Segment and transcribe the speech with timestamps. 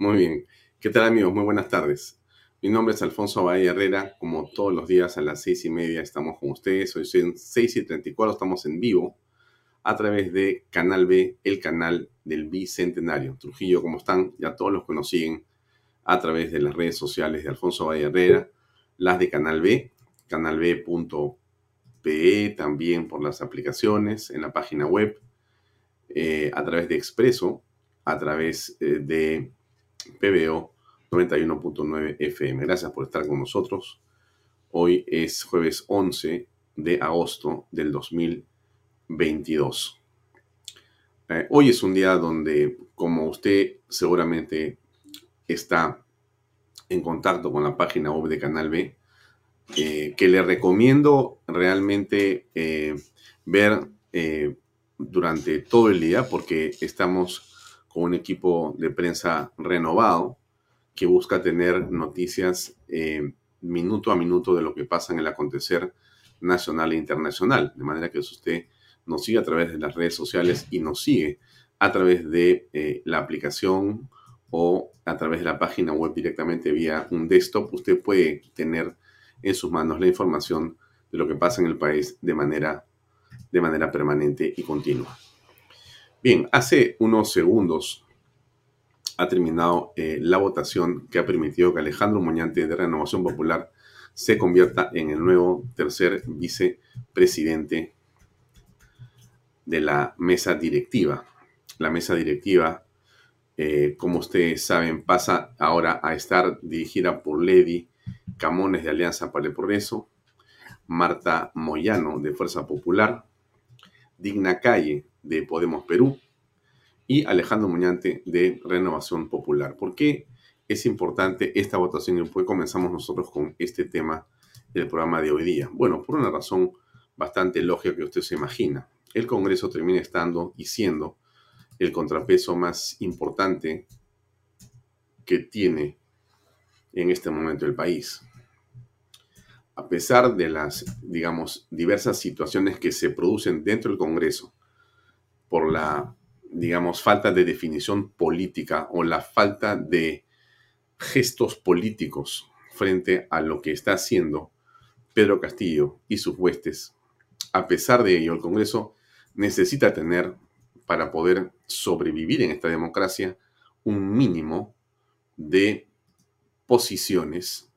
[0.00, 0.46] Muy bien.
[0.80, 1.34] ¿Qué tal amigos?
[1.34, 2.18] Muy buenas tardes.
[2.62, 4.16] Mi nombre es Alfonso Bahía Herrera.
[4.18, 6.96] Como todos los días a las seis y media estamos con ustedes.
[6.96, 8.32] Hoy son seis y treinta y cuatro.
[8.32, 9.18] Estamos en vivo
[9.82, 13.36] a través de Canal B, el canal del Bicentenario.
[13.38, 14.32] Trujillo, ¿cómo están?
[14.38, 15.44] Ya todos los que nos siguen
[16.04, 18.48] a través de las redes sociales de Alfonso Bahía Herrera,
[18.96, 19.92] las de Canal B,
[20.28, 21.34] canalb.pe,
[22.56, 25.20] también por las aplicaciones en la página web,
[26.08, 27.62] eh, a través de Expreso,
[28.06, 29.52] a través eh, de
[30.18, 30.72] PBO
[31.10, 32.64] 91.9 FM.
[32.64, 34.00] Gracias por estar con nosotros.
[34.70, 36.46] Hoy es jueves 11
[36.76, 40.00] de agosto del 2022.
[41.28, 44.78] Eh, hoy es un día donde, como usted seguramente
[45.46, 46.02] está
[46.88, 48.96] en contacto con la página web de Canal B,
[49.76, 52.96] eh, que le recomiendo realmente eh,
[53.44, 53.88] ver
[54.98, 57.50] durante todo el día porque estamos
[57.90, 60.38] con un equipo de prensa renovado
[60.94, 65.92] que busca tener noticias eh, minuto a minuto de lo que pasa en el acontecer
[66.40, 67.72] nacional e internacional.
[67.74, 68.66] De manera que si usted
[69.06, 71.40] nos sigue a través de las redes sociales y nos sigue
[71.80, 74.08] a través de eh, la aplicación
[74.50, 78.96] o a través de la página web directamente vía un desktop, usted puede tener
[79.42, 80.76] en sus manos la información
[81.10, 82.84] de lo que pasa en el país de manera,
[83.50, 85.18] de manera permanente y continua.
[86.22, 88.04] Bien, hace unos segundos
[89.16, 93.72] ha terminado eh, la votación que ha permitido que Alejandro Muñante de Renovación Popular
[94.12, 97.94] se convierta en el nuevo tercer vicepresidente
[99.64, 101.24] de la mesa directiva.
[101.78, 102.84] La mesa directiva,
[103.56, 107.88] eh, como ustedes saben, pasa ahora a estar dirigida por Lady
[108.36, 110.06] Camones de Alianza para el Progreso,
[110.86, 113.24] Marta Moyano de Fuerza Popular,
[114.18, 116.18] Digna Calle de Podemos Perú
[117.06, 119.76] y Alejandro Muñante de Renovación Popular.
[119.76, 120.26] ¿Por qué
[120.68, 124.26] es importante esta votación y por qué comenzamos nosotros con este tema
[124.72, 125.68] del programa de hoy día?
[125.72, 126.72] Bueno, por una razón
[127.16, 128.88] bastante lógica que usted se imagina.
[129.12, 131.18] El Congreso termina estando y siendo
[131.78, 133.86] el contrapeso más importante
[135.24, 135.98] que tiene
[136.92, 138.22] en este momento el país.
[139.74, 144.52] A pesar de las, digamos, diversas situaciones que se producen dentro del Congreso,
[145.50, 146.16] por la,
[146.50, 150.24] digamos, falta de definición política o la falta de
[150.98, 154.52] gestos políticos frente a lo que está haciendo
[155.12, 156.94] Pedro Castillo y sus huestes.
[157.52, 158.94] A pesar de ello, el Congreso
[159.34, 160.36] necesita tener,
[160.86, 163.36] para poder sobrevivir en esta democracia,
[163.82, 164.74] un mínimo
[165.36, 165.88] de
[166.66, 167.72] posiciones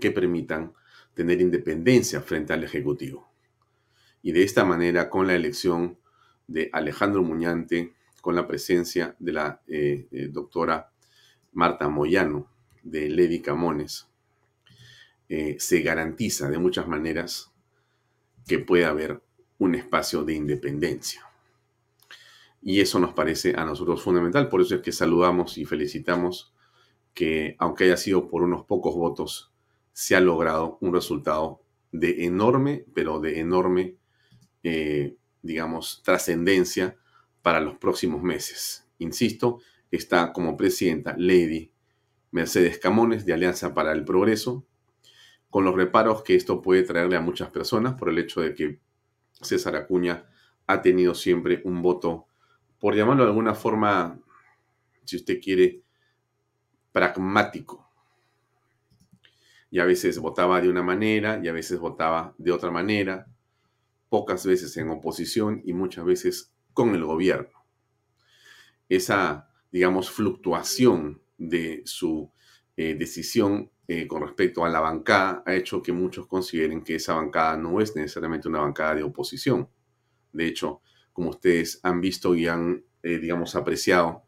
[0.00, 0.74] que permitan
[1.14, 3.28] tener independencia frente al Ejecutivo.
[4.22, 5.98] Y de esta manera, con la elección
[6.48, 10.90] de Alejandro Muñante con la presencia de la eh, eh, doctora
[11.52, 12.50] Marta Moyano
[12.82, 14.08] de Lady Camones,
[15.28, 17.52] eh, se garantiza de muchas maneras
[18.46, 19.22] que puede haber
[19.58, 21.22] un espacio de independencia.
[22.62, 26.52] Y eso nos parece a nosotros fundamental, por eso es que saludamos y felicitamos
[27.14, 29.52] que, aunque haya sido por unos pocos votos,
[29.92, 31.60] se ha logrado un resultado
[31.92, 33.96] de enorme, pero de enorme
[35.48, 36.96] digamos, trascendencia
[37.42, 38.86] para los próximos meses.
[38.98, 39.60] Insisto,
[39.90, 41.72] está como presidenta Lady
[42.30, 44.66] Mercedes Camones de Alianza para el Progreso,
[45.50, 48.80] con los reparos que esto puede traerle a muchas personas por el hecho de que
[49.32, 50.26] César Acuña
[50.66, 52.26] ha tenido siempre un voto,
[52.78, 54.20] por llamarlo de alguna forma,
[55.04, 55.80] si usted quiere,
[56.92, 57.88] pragmático.
[59.70, 63.26] Y a veces votaba de una manera y a veces votaba de otra manera,
[64.08, 67.64] pocas veces en oposición y muchas veces con el gobierno.
[68.88, 72.32] Esa, digamos, fluctuación de su
[72.76, 77.14] eh, decisión eh, con respecto a la bancada ha hecho que muchos consideren que esa
[77.14, 79.68] bancada no es necesariamente una bancada de oposición.
[80.32, 80.82] De hecho,
[81.12, 84.24] como ustedes han visto y han, eh, digamos, apreciado,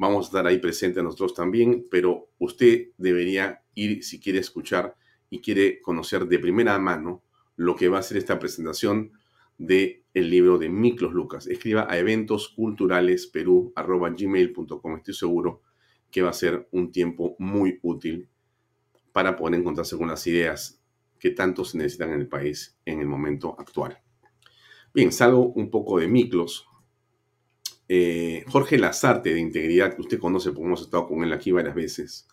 [0.00, 4.96] Vamos a estar ahí presentes nosotros también, pero usted debería ir si quiere escuchar
[5.28, 7.22] y quiere conocer de primera mano
[7.54, 9.12] lo que va a ser esta presentación
[9.58, 11.46] del el libro de Miklos Lucas.
[11.46, 14.96] Escriba a eventosculturalesperú.gmail.com.
[14.96, 15.60] Estoy seguro
[16.10, 18.30] que va a ser un tiempo muy útil
[19.12, 20.80] para poder encontrarse con las ideas
[21.18, 23.98] que tanto se necesitan en el país en el momento actual.
[24.94, 26.69] Bien, salgo un poco de Miklos.
[27.92, 31.74] Eh, Jorge Lazarte de Integridad, que usted conoce porque hemos estado con él aquí varias
[31.74, 32.28] veces.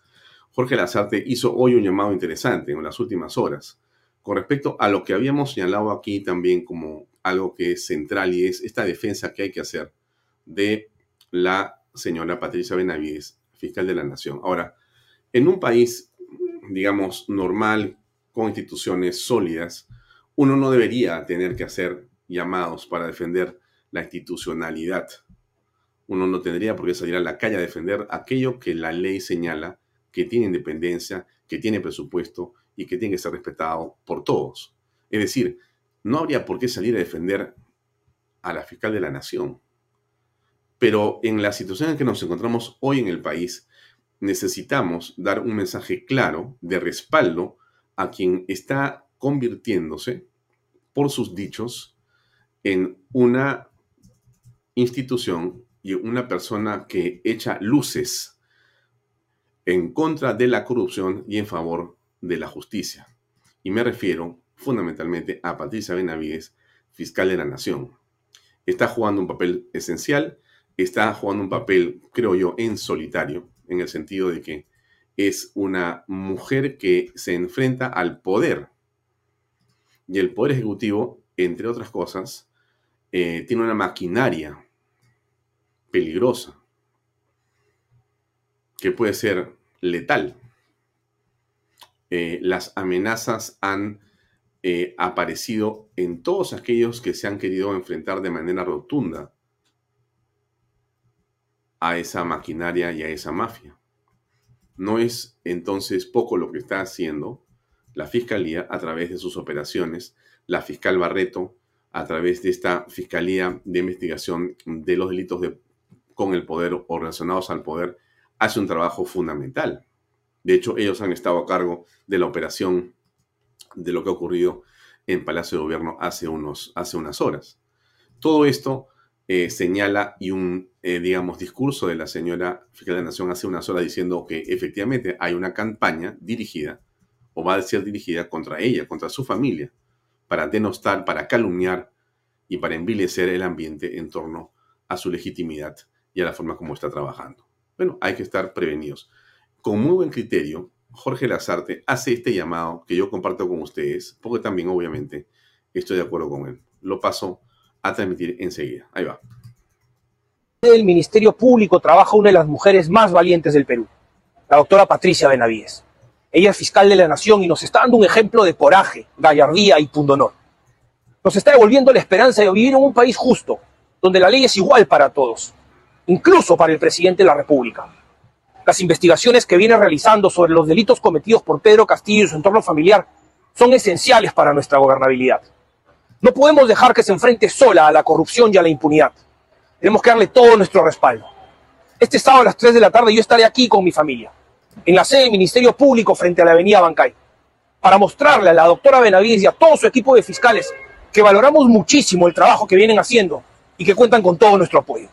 [0.52, 3.80] Jorge Lazarte hizo hoy un llamado interesante en las últimas horas
[4.22, 8.46] con respecto a lo que habíamos señalado aquí también como algo que es central y
[8.46, 9.92] es esta defensa que hay que hacer
[10.46, 10.92] de
[11.32, 14.40] la señora Patricia Benavides, fiscal de la Nación.
[14.44, 14.76] Ahora,
[15.34, 16.14] en un país,
[16.70, 17.98] digamos, normal,
[18.32, 19.88] con instituciones sólidas,
[20.36, 23.60] uno no debería tener que hacer llamados para defender
[23.90, 25.08] la institucionalidad.
[26.08, 29.20] Uno no tendría por qué salir a la calle a defender aquello que la ley
[29.20, 29.80] señala
[30.12, 34.76] que tiene independencia, que tiene presupuesto y que tiene que ser respetado por todos.
[35.10, 35.60] Es decir,
[36.04, 37.56] no habría por qué salir a defender
[38.42, 39.60] a la fiscal de la nación.
[40.78, 43.68] Pero en la situación en que nos encontramos hoy en el país,
[44.20, 47.58] necesitamos dar un mensaje claro de respaldo
[47.96, 50.28] a quien está convirtiéndose,
[50.94, 51.96] por sus dichos,
[52.64, 53.70] en una
[54.74, 55.64] institución
[55.94, 58.40] una persona que echa luces
[59.66, 63.08] en contra de la corrupción y en favor de la justicia.
[63.64, 66.56] Y me refiero fundamentalmente a Patricia Benavides,
[66.92, 67.92] fiscal de la Nación.
[68.66, 70.40] Está jugando un papel esencial,
[70.78, 74.68] está jugando un papel, creo yo, en solitario, en el sentido de que
[75.16, 78.70] es una mujer que se enfrenta al poder.
[80.08, 82.50] Y el poder ejecutivo, entre otras cosas,
[83.12, 84.67] eh, tiene una maquinaria
[85.92, 86.60] peligrosa
[88.78, 90.36] que puede ser letal.
[92.10, 94.00] Eh, las amenazas han
[94.64, 99.34] eh, aparecido en todos aquellos que se han querido enfrentar de manera rotunda
[101.80, 103.78] a esa maquinaria y a esa mafia.
[104.76, 107.46] No es entonces poco lo que está haciendo
[107.94, 110.16] la Fiscalía a través de sus operaciones,
[110.46, 111.58] la fiscal Barreto
[111.92, 115.60] a través de esta Fiscalía de Investigación de los Delitos de,
[116.18, 117.96] con el Poder o relacionados al poder,
[118.40, 119.86] hace un trabajo fundamental.
[120.42, 122.96] De hecho, ellos han estado a cargo de la operación
[123.76, 124.64] de lo que ha ocurrido
[125.06, 127.60] en Palacio de Gobierno hace, unos, hace unas horas.
[128.20, 128.88] Todo esto
[129.28, 133.46] eh, señala y un, eh, digamos, discurso de la señora fiscal de la Nación hace
[133.46, 136.82] unas horas diciendo que efectivamente hay una campaña dirigida
[137.36, 139.72] o va a ser dirigida contra ella, contra su familia,
[140.28, 141.92] para denostar, para calumniar
[142.48, 144.52] y para envilecer el ambiente en torno
[144.88, 145.78] a su legitimidad
[146.18, 147.46] y a la forma como está trabajando.
[147.78, 149.08] Bueno, hay que estar prevenidos.
[149.62, 154.42] Con muy buen criterio, Jorge Lazarte hace este llamado que yo comparto con ustedes, porque
[154.42, 155.28] también obviamente
[155.76, 156.60] estoy de acuerdo con él.
[156.82, 157.40] Lo paso
[157.84, 158.90] a transmitir enseguida.
[158.94, 159.22] Ahí va.
[160.64, 163.86] El Ministerio Público trabaja una de las mujeres más valientes del Perú,
[164.50, 165.84] la doctora Patricia Benavides.
[166.32, 169.80] Ella es fiscal de la Nación y nos está dando un ejemplo de coraje, gallardía
[169.80, 170.34] y pundonor.
[171.24, 173.60] Nos está devolviendo la esperanza de vivir en un país justo,
[174.02, 175.54] donde la ley es igual para todos,
[176.08, 177.88] incluso para el presidente de la República.
[178.66, 182.62] Las investigaciones que viene realizando sobre los delitos cometidos por Pedro Castillo y su entorno
[182.62, 183.08] familiar
[183.54, 185.42] son esenciales para nuestra gobernabilidad.
[186.20, 189.12] No podemos dejar que se enfrente sola a la corrupción y a la impunidad.
[189.80, 191.26] Tenemos que darle todo nuestro respaldo.
[192.00, 194.32] Este sábado a las 3 de la tarde yo estaré aquí con mi familia,
[194.86, 197.14] en la sede del Ministerio Público frente a la avenida Bancay,
[197.80, 200.74] para mostrarle a la doctora Benavides y a todo su equipo de fiscales
[201.12, 203.44] que valoramos muchísimo el trabajo que vienen haciendo
[203.78, 205.08] y que cuentan con todo nuestro apoyo.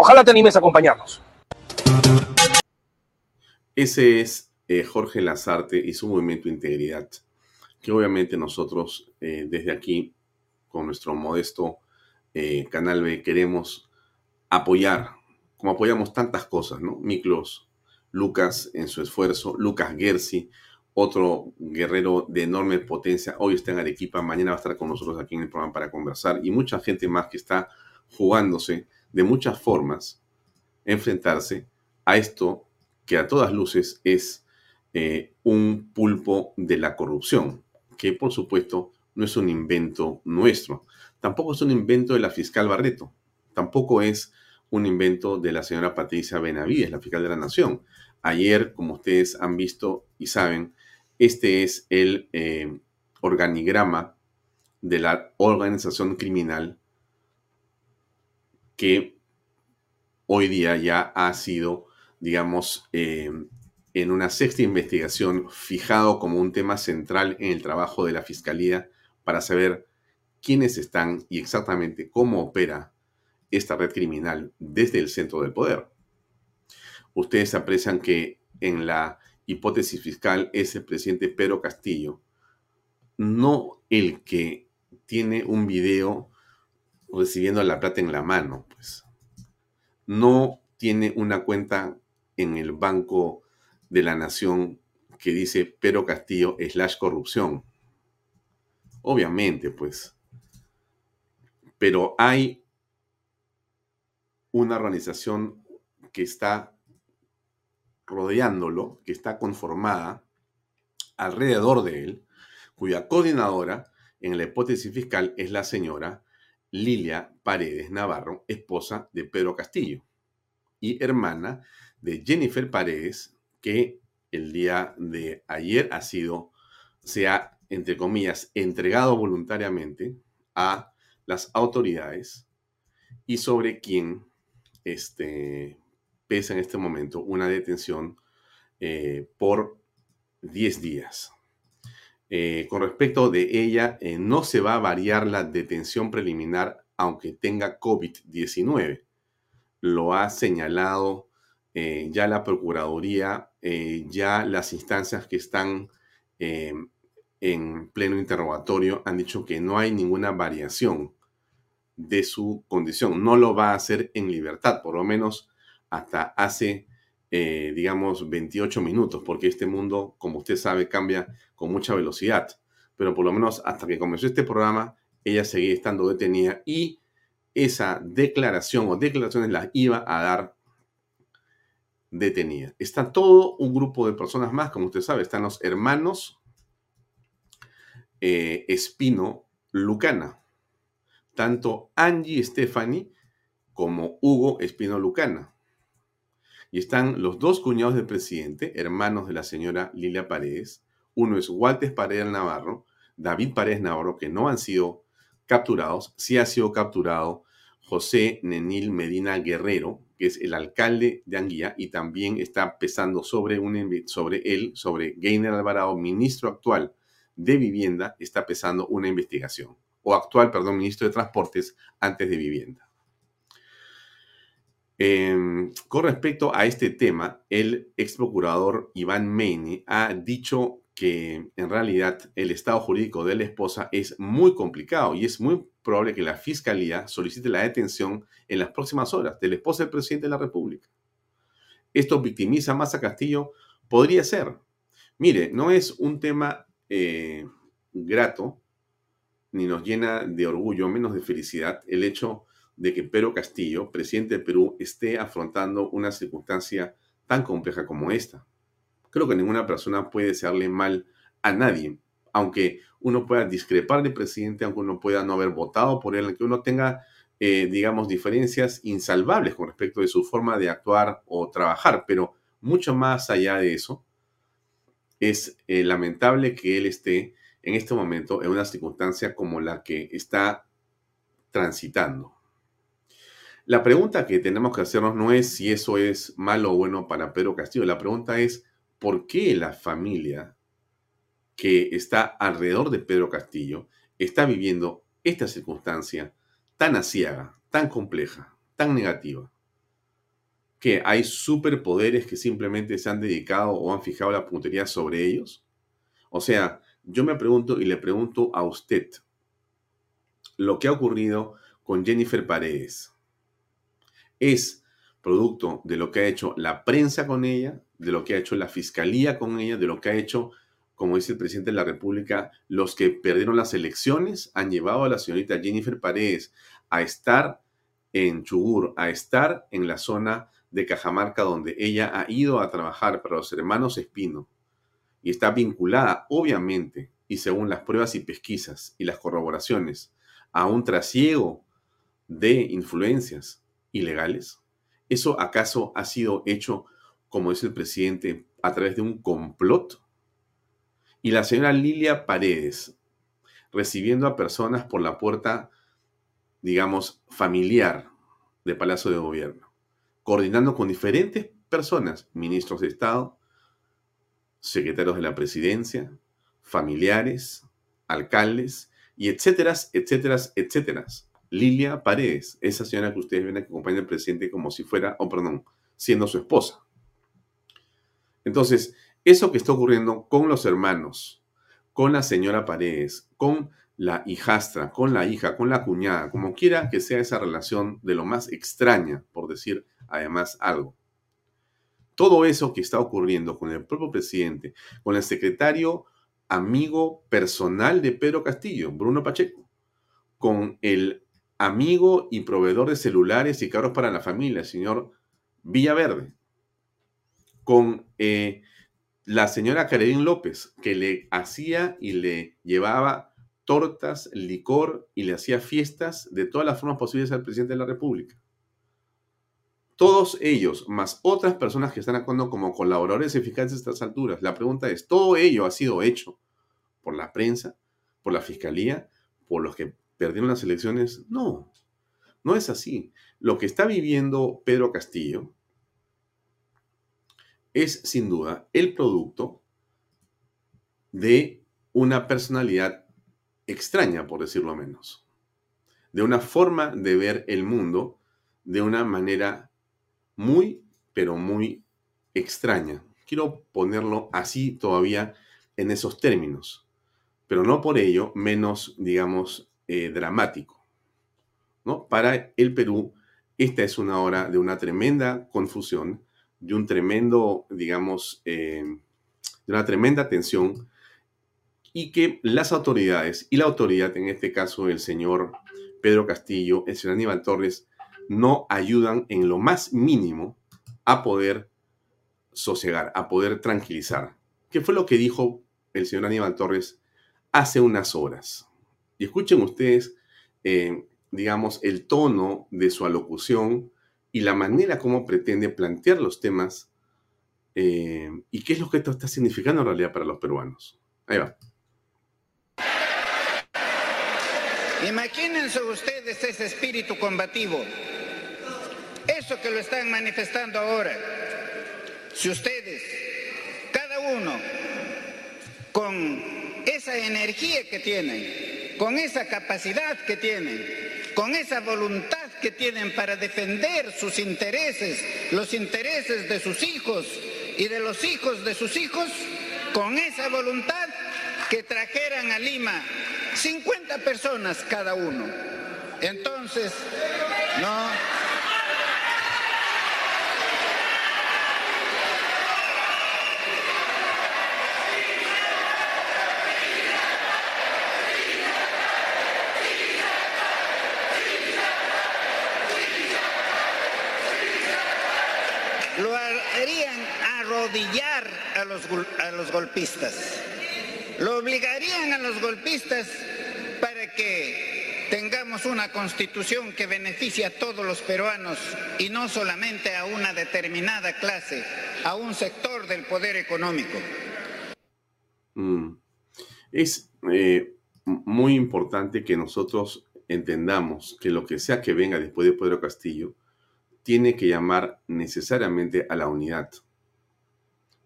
[0.00, 1.20] Ojalá te animes a acompañarnos.
[3.74, 7.10] Ese es eh, Jorge Lazarte y su movimiento Integridad
[7.80, 10.14] que obviamente nosotros eh, desde aquí,
[10.68, 11.78] con nuestro modesto
[12.32, 13.90] eh, Canal B, queremos
[14.48, 15.10] apoyar,
[15.56, 16.96] como apoyamos tantas cosas, ¿no?
[16.96, 17.68] Miklos,
[18.12, 20.48] Lucas en su esfuerzo, Lucas Gersi,
[20.94, 25.18] otro guerrero de enorme potencia, hoy está en Arequipa, mañana va a estar con nosotros
[25.18, 27.68] aquí en el programa para conversar, y mucha gente más que está
[28.10, 30.22] jugándose de muchas formas
[30.84, 31.66] enfrentarse
[32.04, 32.66] a esto
[33.04, 34.46] que a todas luces es
[34.94, 37.62] eh, un pulpo de la corrupción
[37.98, 40.86] que por supuesto no es un invento nuestro.
[41.20, 43.12] Tampoco es un invento de la fiscal Barreto.
[43.52, 44.32] Tampoco es
[44.70, 47.82] un invento de la señora Patricia Benavides, la fiscal de la Nación.
[48.22, 50.74] Ayer, como ustedes han visto y saben,
[51.18, 52.78] este es el eh,
[53.20, 54.14] organigrama
[54.80, 56.78] de la organización criminal
[58.78, 59.18] que
[60.26, 61.88] hoy día ya ha sido,
[62.20, 63.28] digamos, eh,
[63.92, 68.88] en una sexta investigación fijado como un tema central en el trabajo de la Fiscalía
[69.24, 69.88] para saber
[70.40, 72.94] quiénes están y exactamente cómo opera
[73.50, 75.88] esta red criminal desde el centro del poder.
[77.14, 82.22] Ustedes aprecian que en la hipótesis fiscal es el presidente Pedro Castillo,
[83.16, 84.70] no el que
[85.06, 86.30] tiene un video
[87.12, 89.04] recibiendo la plata en la mano, pues.
[90.06, 91.98] No tiene una cuenta
[92.36, 93.42] en el banco
[93.90, 94.80] de la nación
[95.18, 97.64] que dice Pero Castillo slash corrupción.
[99.02, 100.16] Obviamente, pues.
[101.78, 102.64] Pero hay
[104.52, 105.64] una organización
[106.12, 106.76] que está
[108.06, 110.24] rodeándolo, que está conformada
[111.16, 112.24] alrededor de él,
[112.74, 116.24] cuya coordinadora en la hipótesis fiscal es la señora
[116.70, 120.04] Lilia Paredes Navarro, esposa de Pedro Castillo
[120.80, 121.62] y hermana
[122.00, 126.52] de Jennifer Paredes, que el día de ayer ha sido,
[127.02, 130.16] se ha, entre comillas, entregado voluntariamente
[130.54, 130.92] a
[131.26, 132.46] las autoridades
[133.26, 134.24] y sobre quien
[134.84, 135.78] este,
[136.26, 138.16] pesa en este momento una detención
[138.80, 139.78] eh, por
[140.42, 141.32] 10 días.
[142.30, 147.32] Eh, con respecto de ella, eh, no se va a variar la detención preliminar aunque
[147.32, 149.04] tenga COVID-19.
[149.80, 151.26] Lo ha señalado
[152.10, 155.88] ya la Procuraduría, ya las instancias que están
[157.40, 161.14] en pleno interrogatorio han dicho que no hay ninguna variación
[161.96, 163.22] de su condición.
[163.22, 165.48] No lo va a hacer en libertad, por lo menos
[165.90, 166.87] hasta hace,
[167.30, 172.48] eh, digamos, 28 minutos, porque este mundo, como usted sabe, cambia con mucha velocidad.
[172.96, 177.00] Pero por lo menos hasta que comenzó este programa, ella seguía estando detenida y
[177.54, 180.56] esa declaración o declaraciones las iba a dar
[182.10, 182.74] detenida.
[182.78, 186.40] Está todo un grupo de personas más, como usted sabe, están los hermanos
[188.20, 190.42] eh, Espino Lucana,
[191.34, 193.12] tanto Angie Stephanie
[193.72, 195.54] como Hugo Espino Lucana.
[196.70, 200.84] Y están los dos cuñados del presidente, hermanos de la señora Lilia Paredes.
[201.14, 202.84] Uno es Walter Paredes Navarro,
[203.16, 205.04] David Paredes Navarro, que no han sido
[205.46, 206.14] capturados.
[206.16, 207.44] Sí ha sido capturado
[207.80, 213.60] José Nenil Medina Guerrero, que es el alcalde de Anguía, y también está pesando sobre,
[214.06, 216.92] sobre él, sobre Gainer Alvarado, ministro actual
[217.34, 222.87] de Vivienda, está pesando una investigación o actual, perdón, ministro de Transportes antes de vivienda.
[224.98, 231.70] Em, con respecto a este tema, el ex procurador Iván Meini ha dicho que en
[231.70, 236.22] realidad el estado jurídico de la esposa es muy complicado y es muy probable que
[236.22, 240.30] la fiscalía solicite la detención en las próximas horas de la esposa del presidente de
[240.30, 240.88] la República.
[241.94, 243.52] ¿Esto victimiza más a Castillo?
[243.88, 244.52] Podría ser.
[245.18, 247.46] Mire, no es un tema eh,
[247.92, 248.60] grato
[249.52, 252.47] ni nos llena de orgullo, menos de felicidad, el hecho
[252.78, 256.94] de que Pedro Castillo, presidente de Perú, esté afrontando una circunstancia
[257.26, 258.46] tan compleja como esta.
[259.10, 261.06] Creo que ninguna persona puede desearle mal
[261.42, 261.98] a nadie,
[262.32, 266.44] aunque uno pueda discrepar del presidente, aunque uno pueda no haber votado por él, aunque
[266.44, 267.04] uno tenga,
[267.40, 272.94] eh, digamos, diferencias insalvables con respecto de su forma de actuar o trabajar, pero mucho
[272.94, 274.04] más allá de eso,
[275.20, 280.08] es eh, lamentable que él esté en este momento en una circunstancia como la que
[280.12, 280.66] está
[281.50, 282.37] transitando.
[283.68, 287.34] La pregunta que tenemos que hacernos no es si eso es malo o bueno para
[287.34, 287.84] Pedro Castillo.
[287.84, 288.64] La pregunta es
[288.98, 290.56] por qué la familia
[291.54, 293.86] que está alrededor de Pedro Castillo
[294.18, 296.32] está viviendo esta circunstancia
[296.78, 299.52] tan asiaga, tan compleja, tan negativa.
[300.78, 305.62] Que hay superpoderes que simplemente se han dedicado o han fijado la puntería sobre ellos.
[306.30, 309.10] O sea, yo me pregunto y le pregunto a usted
[310.56, 313.12] lo que ha ocurrido con Jennifer Paredes.
[314.40, 314.84] ¿Es
[315.20, 318.56] producto de lo que ha hecho la prensa con ella, de lo que ha hecho
[318.56, 320.52] la fiscalía con ella, de lo que ha hecho,
[320.94, 325.08] como dice el presidente de la República, los que perdieron las elecciones han llevado a
[325.08, 326.52] la señorita Jennifer Paredes
[326.88, 327.60] a estar
[328.12, 333.22] en Chugur, a estar en la zona de Cajamarca donde ella ha ido a trabajar
[333.22, 334.48] para los hermanos Espino
[335.22, 340.12] y está vinculada, obviamente, y según las pruebas y pesquisas y las corroboraciones,
[340.52, 341.64] a un trasiego
[342.26, 344.60] de influencias ilegales?
[345.08, 346.84] ¿Eso acaso ha sido hecho,
[347.28, 350.02] como dice el presidente, a través de un complot?
[351.22, 352.98] Y la señora Lilia Paredes,
[353.72, 355.70] recibiendo a personas por la puerta,
[356.62, 358.10] digamos, familiar
[358.64, 359.72] de Palacio de Gobierno,
[360.22, 363.38] coordinando con diferentes personas, ministros de Estado,
[364.60, 366.12] secretarios de la presidencia,
[366.62, 367.66] familiares,
[368.06, 371.06] alcaldes y etcétera, etcétera, etcétera.
[371.50, 375.24] Lilia Paredes, esa señora que ustedes ven que acompaña al presidente como si fuera, o
[375.24, 375.64] oh, perdón,
[375.96, 376.84] siendo su esposa.
[378.44, 381.42] Entonces, eso que está ocurriendo con los hermanos,
[381.92, 386.88] con la señora Paredes, con la hijastra, con la hija, con la cuñada, como quiera
[386.88, 390.98] que sea esa relación de lo más extraña, por decir además algo
[392.18, 396.06] todo eso que está ocurriendo con el propio presidente, con el secretario
[396.48, 399.70] amigo personal de Pedro Castillo, Bruno Pacheco,
[400.36, 401.22] con el
[401.58, 405.10] amigo y proveedor de celulares y carros para la familia, el señor
[405.62, 406.32] Villaverde,
[407.64, 408.62] con eh,
[409.24, 415.60] la señora Karenín López, que le hacía y le llevaba tortas, licor y le hacía
[415.60, 418.34] fiestas de todas las formas posibles al presidente de la República.
[419.96, 424.40] Todos ellos, más otras personas que están actuando como colaboradores eficaces a estas alturas.
[424.40, 426.38] La pregunta es, ¿todo ello ha sido hecho
[427.02, 427.76] por la prensa,
[428.22, 429.10] por la fiscalía,
[429.48, 431.24] por los que perdieron las elecciones?
[431.30, 431.72] No,
[432.44, 433.12] no es así.
[433.40, 435.54] Lo que está viviendo Pedro Castillo
[437.72, 439.62] es sin duda el producto
[441.12, 443.06] de una personalidad
[443.66, 445.26] extraña, por decirlo menos,
[446.12, 448.18] de una forma de ver el mundo
[448.64, 449.70] de una manera
[450.36, 451.84] muy, pero muy
[452.34, 453.04] extraña.
[453.26, 455.34] Quiero ponerlo así todavía
[455.76, 456.88] en esos términos,
[457.46, 460.86] pero no por ello menos, digamos, eh, dramático.
[461.84, 462.06] ¿no?
[462.06, 463.14] Para el Perú,
[463.56, 466.22] esta es una hora de una tremenda confusión,
[466.60, 468.84] de un tremendo, digamos, eh,
[469.66, 470.88] de una tremenda tensión
[471.92, 475.52] y que las autoridades y la autoridad, en este caso el señor
[476.02, 477.88] Pedro Castillo, el señor Aníbal Torres,
[478.28, 480.56] no ayudan en lo más mínimo
[481.04, 481.70] a poder
[482.52, 484.36] sosegar, a poder tranquilizar.
[484.70, 485.62] ¿Qué fue lo que dijo
[485.94, 487.00] el señor Aníbal Torres
[487.52, 488.67] hace unas horas?
[489.18, 490.14] Y escuchen ustedes,
[490.64, 493.92] eh, digamos, el tono de su alocución
[494.32, 496.90] y la manera como pretende plantear los temas
[497.74, 500.98] eh, y qué es lo que esto está significando en realidad para los peruanos.
[501.26, 501.56] Ahí va.
[505.08, 507.78] Imagínense ustedes ese espíritu combativo
[509.28, 511.16] eso que lo están manifestando ahora.
[512.34, 513.02] Si ustedes,
[513.92, 514.58] cada uno,
[515.92, 518.67] con esa energía que tienen,
[518.98, 520.84] con esa capacidad que tienen,
[521.34, 527.26] con esa voluntad que tienen para defender sus intereses, los intereses de sus hijos
[527.76, 529.30] y de los hijos de sus hijos,
[529.92, 531.08] con esa voluntad
[531.70, 533.02] que trajeran a Lima
[533.54, 535.46] 50 personas cada uno.
[536.20, 536.92] Entonces,
[537.80, 538.10] no,
[558.76, 559.02] a los,
[559.38, 560.60] a los golpistas.
[561.38, 563.28] Lo obligarían a los golpistas
[564.00, 568.78] para que tengamos una constitución que beneficie a todos los peruanos
[569.18, 571.84] y no solamente a una determinada clase,
[572.24, 574.18] a un sector del poder económico.
[575.74, 576.14] Mm.
[576.90, 582.72] Es eh, muy importante que nosotros entendamos que lo que sea que venga después de
[582.72, 583.54] Pedro Castillo
[584.22, 586.90] tiene que llamar necesariamente a la unidad.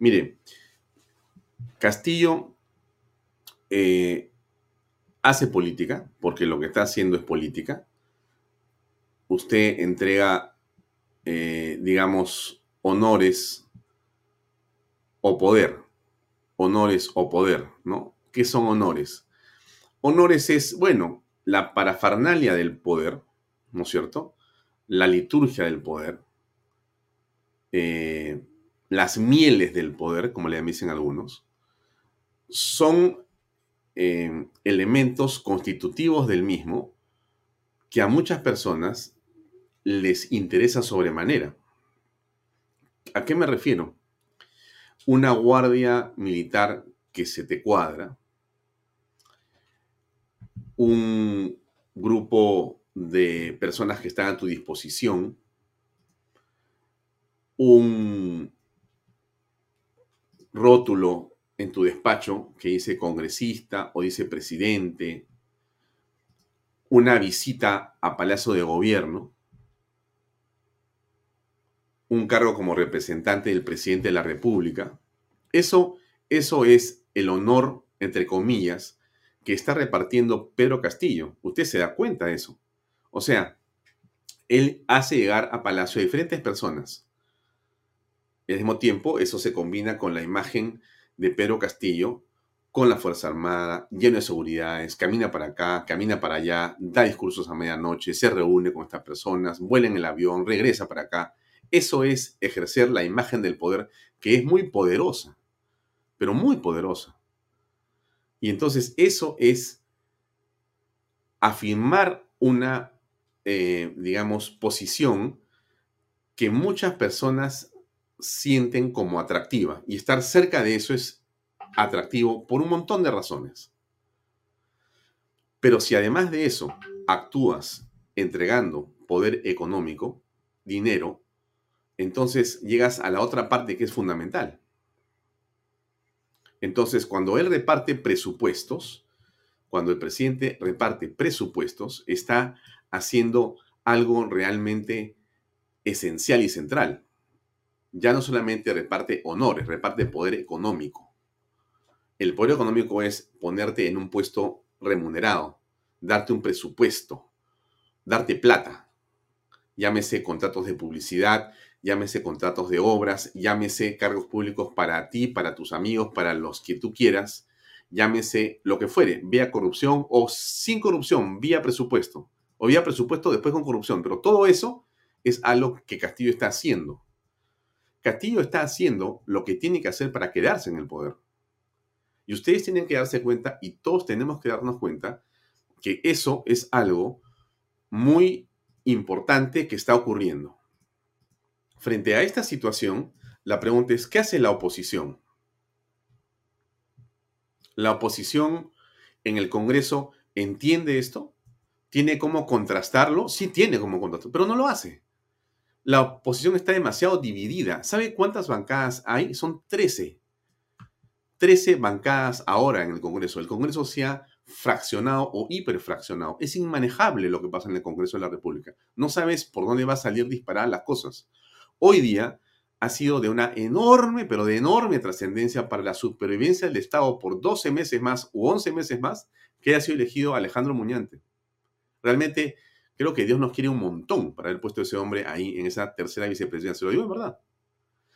[0.03, 0.35] Mire,
[1.79, 2.53] Castillo
[3.69, 4.29] eh,
[5.21, 7.87] hace política, porque lo que está haciendo es política.
[9.29, 10.57] Usted entrega,
[11.23, 13.65] eh, digamos, honores
[15.21, 15.79] o poder.
[16.57, 18.13] Honores o poder, ¿no?
[18.33, 19.25] ¿Qué son honores?
[20.01, 23.21] Honores es, bueno, la parafernalia del poder,
[23.71, 24.35] ¿no es cierto?
[24.89, 26.19] La liturgia del poder.
[27.71, 28.41] Eh,
[28.89, 31.45] las mieles del poder, como le dicen algunos,
[32.49, 33.25] son
[33.95, 36.93] eh, elementos constitutivos del mismo
[37.89, 39.15] que a muchas personas
[39.83, 41.55] les interesa sobremanera.
[43.13, 43.95] ¿A qué me refiero?
[45.05, 48.17] Una guardia militar que se te cuadra,
[50.75, 51.59] un
[51.93, 55.37] grupo de personas que están a tu disposición,
[57.57, 58.51] un
[60.53, 65.27] rótulo en tu despacho que dice congresista o dice presidente,
[66.89, 69.33] una visita a Palacio de Gobierno,
[72.09, 74.99] un cargo como representante del presidente de la República,
[75.51, 75.97] eso,
[76.29, 78.99] eso es el honor, entre comillas,
[79.43, 81.35] que está repartiendo Pedro Castillo.
[81.41, 82.59] Usted se da cuenta de eso.
[83.11, 83.57] O sea,
[84.47, 87.07] él hace llegar a Palacio a diferentes personas
[88.47, 90.81] al mismo tiempo, eso se combina con la imagen
[91.17, 92.23] de Pedro Castillo
[92.71, 97.47] con la Fuerza Armada, lleno de seguridades, camina para acá, camina para allá, da discursos
[97.47, 101.35] a medianoche, se reúne con estas personas, vuela en el avión, regresa para acá.
[101.69, 105.37] Eso es ejercer la imagen del poder que es muy poderosa,
[106.17, 107.15] pero muy poderosa.
[108.39, 109.83] Y entonces eso es
[111.39, 112.93] afirmar una
[113.45, 115.41] eh, digamos, posición
[116.35, 117.72] que muchas personas
[118.23, 119.83] sienten como atractiva.
[119.87, 121.23] Y estar cerca de eso es
[121.75, 123.71] atractivo por un montón de razones.
[125.59, 126.73] Pero si además de eso
[127.07, 130.21] actúas entregando poder económico,
[130.65, 131.21] dinero,
[131.97, 134.59] entonces llegas a la otra parte que es fundamental.
[136.61, 139.05] Entonces, cuando él reparte presupuestos,
[139.69, 142.55] cuando el presidente reparte presupuestos, está
[142.89, 145.17] haciendo algo realmente
[145.83, 147.03] esencial y central.
[147.93, 151.13] Ya no solamente reparte honores, reparte poder económico.
[152.17, 155.59] El poder económico es ponerte en un puesto remunerado,
[156.01, 157.29] darte un presupuesto,
[158.03, 158.89] darte plata.
[159.75, 161.53] Llámese contratos de publicidad,
[161.83, 166.73] llámese contratos de obras, llámese cargos públicos para ti, para tus amigos, para los que
[166.73, 167.47] tú quieras,
[167.91, 172.27] llámese lo que fuere, vía corrupción o sin corrupción, vía presupuesto,
[172.57, 174.87] o vía presupuesto después con corrupción, pero todo eso
[175.23, 177.02] es algo que Castillo está haciendo.
[178.03, 181.15] Castillo está haciendo lo que tiene que hacer para quedarse en el poder.
[182.25, 185.23] Y ustedes tienen que darse cuenta, y todos tenemos que darnos cuenta,
[185.81, 187.21] que eso es algo
[187.89, 188.49] muy
[188.83, 190.57] importante que está ocurriendo.
[191.79, 193.13] Frente a esta situación,
[193.45, 195.21] la pregunta es, ¿qué hace la oposición?
[197.75, 198.71] ¿La oposición
[199.23, 201.35] en el Congreso entiende esto?
[201.89, 203.29] ¿Tiene cómo contrastarlo?
[203.29, 205.02] Sí tiene cómo contrastarlo, pero no lo hace.
[205.83, 207.83] La oposición está demasiado dividida.
[207.83, 209.33] ¿Sabe cuántas bancadas hay?
[209.33, 210.17] Son 13.
[211.37, 213.41] 13 bancadas ahora en el Congreso.
[213.41, 216.37] El Congreso se ha fraccionado o hiperfraccionado.
[216.39, 218.73] Es inmanejable lo que pasa en el Congreso de la República.
[218.95, 221.27] No sabes por dónde va a salir disparar las cosas.
[221.79, 222.39] Hoy día
[222.79, 227.41] ha sido de una enorme, pero de enorme trascendencia para la supervivencia del Estado por
[227.41, 231.21] 12 meses más u 11 meses más que haya sido elegido Alejandro Muñante.
[232.01, 232.55] Realmente
[232.97, 235.65] creo que Dios nos quiere un montón para haber puesto a ese hombre ahí en
[235.65, 236.79] esa tercera vicepresidencia.
[236.79, 237.39] Se lo digo en verdad.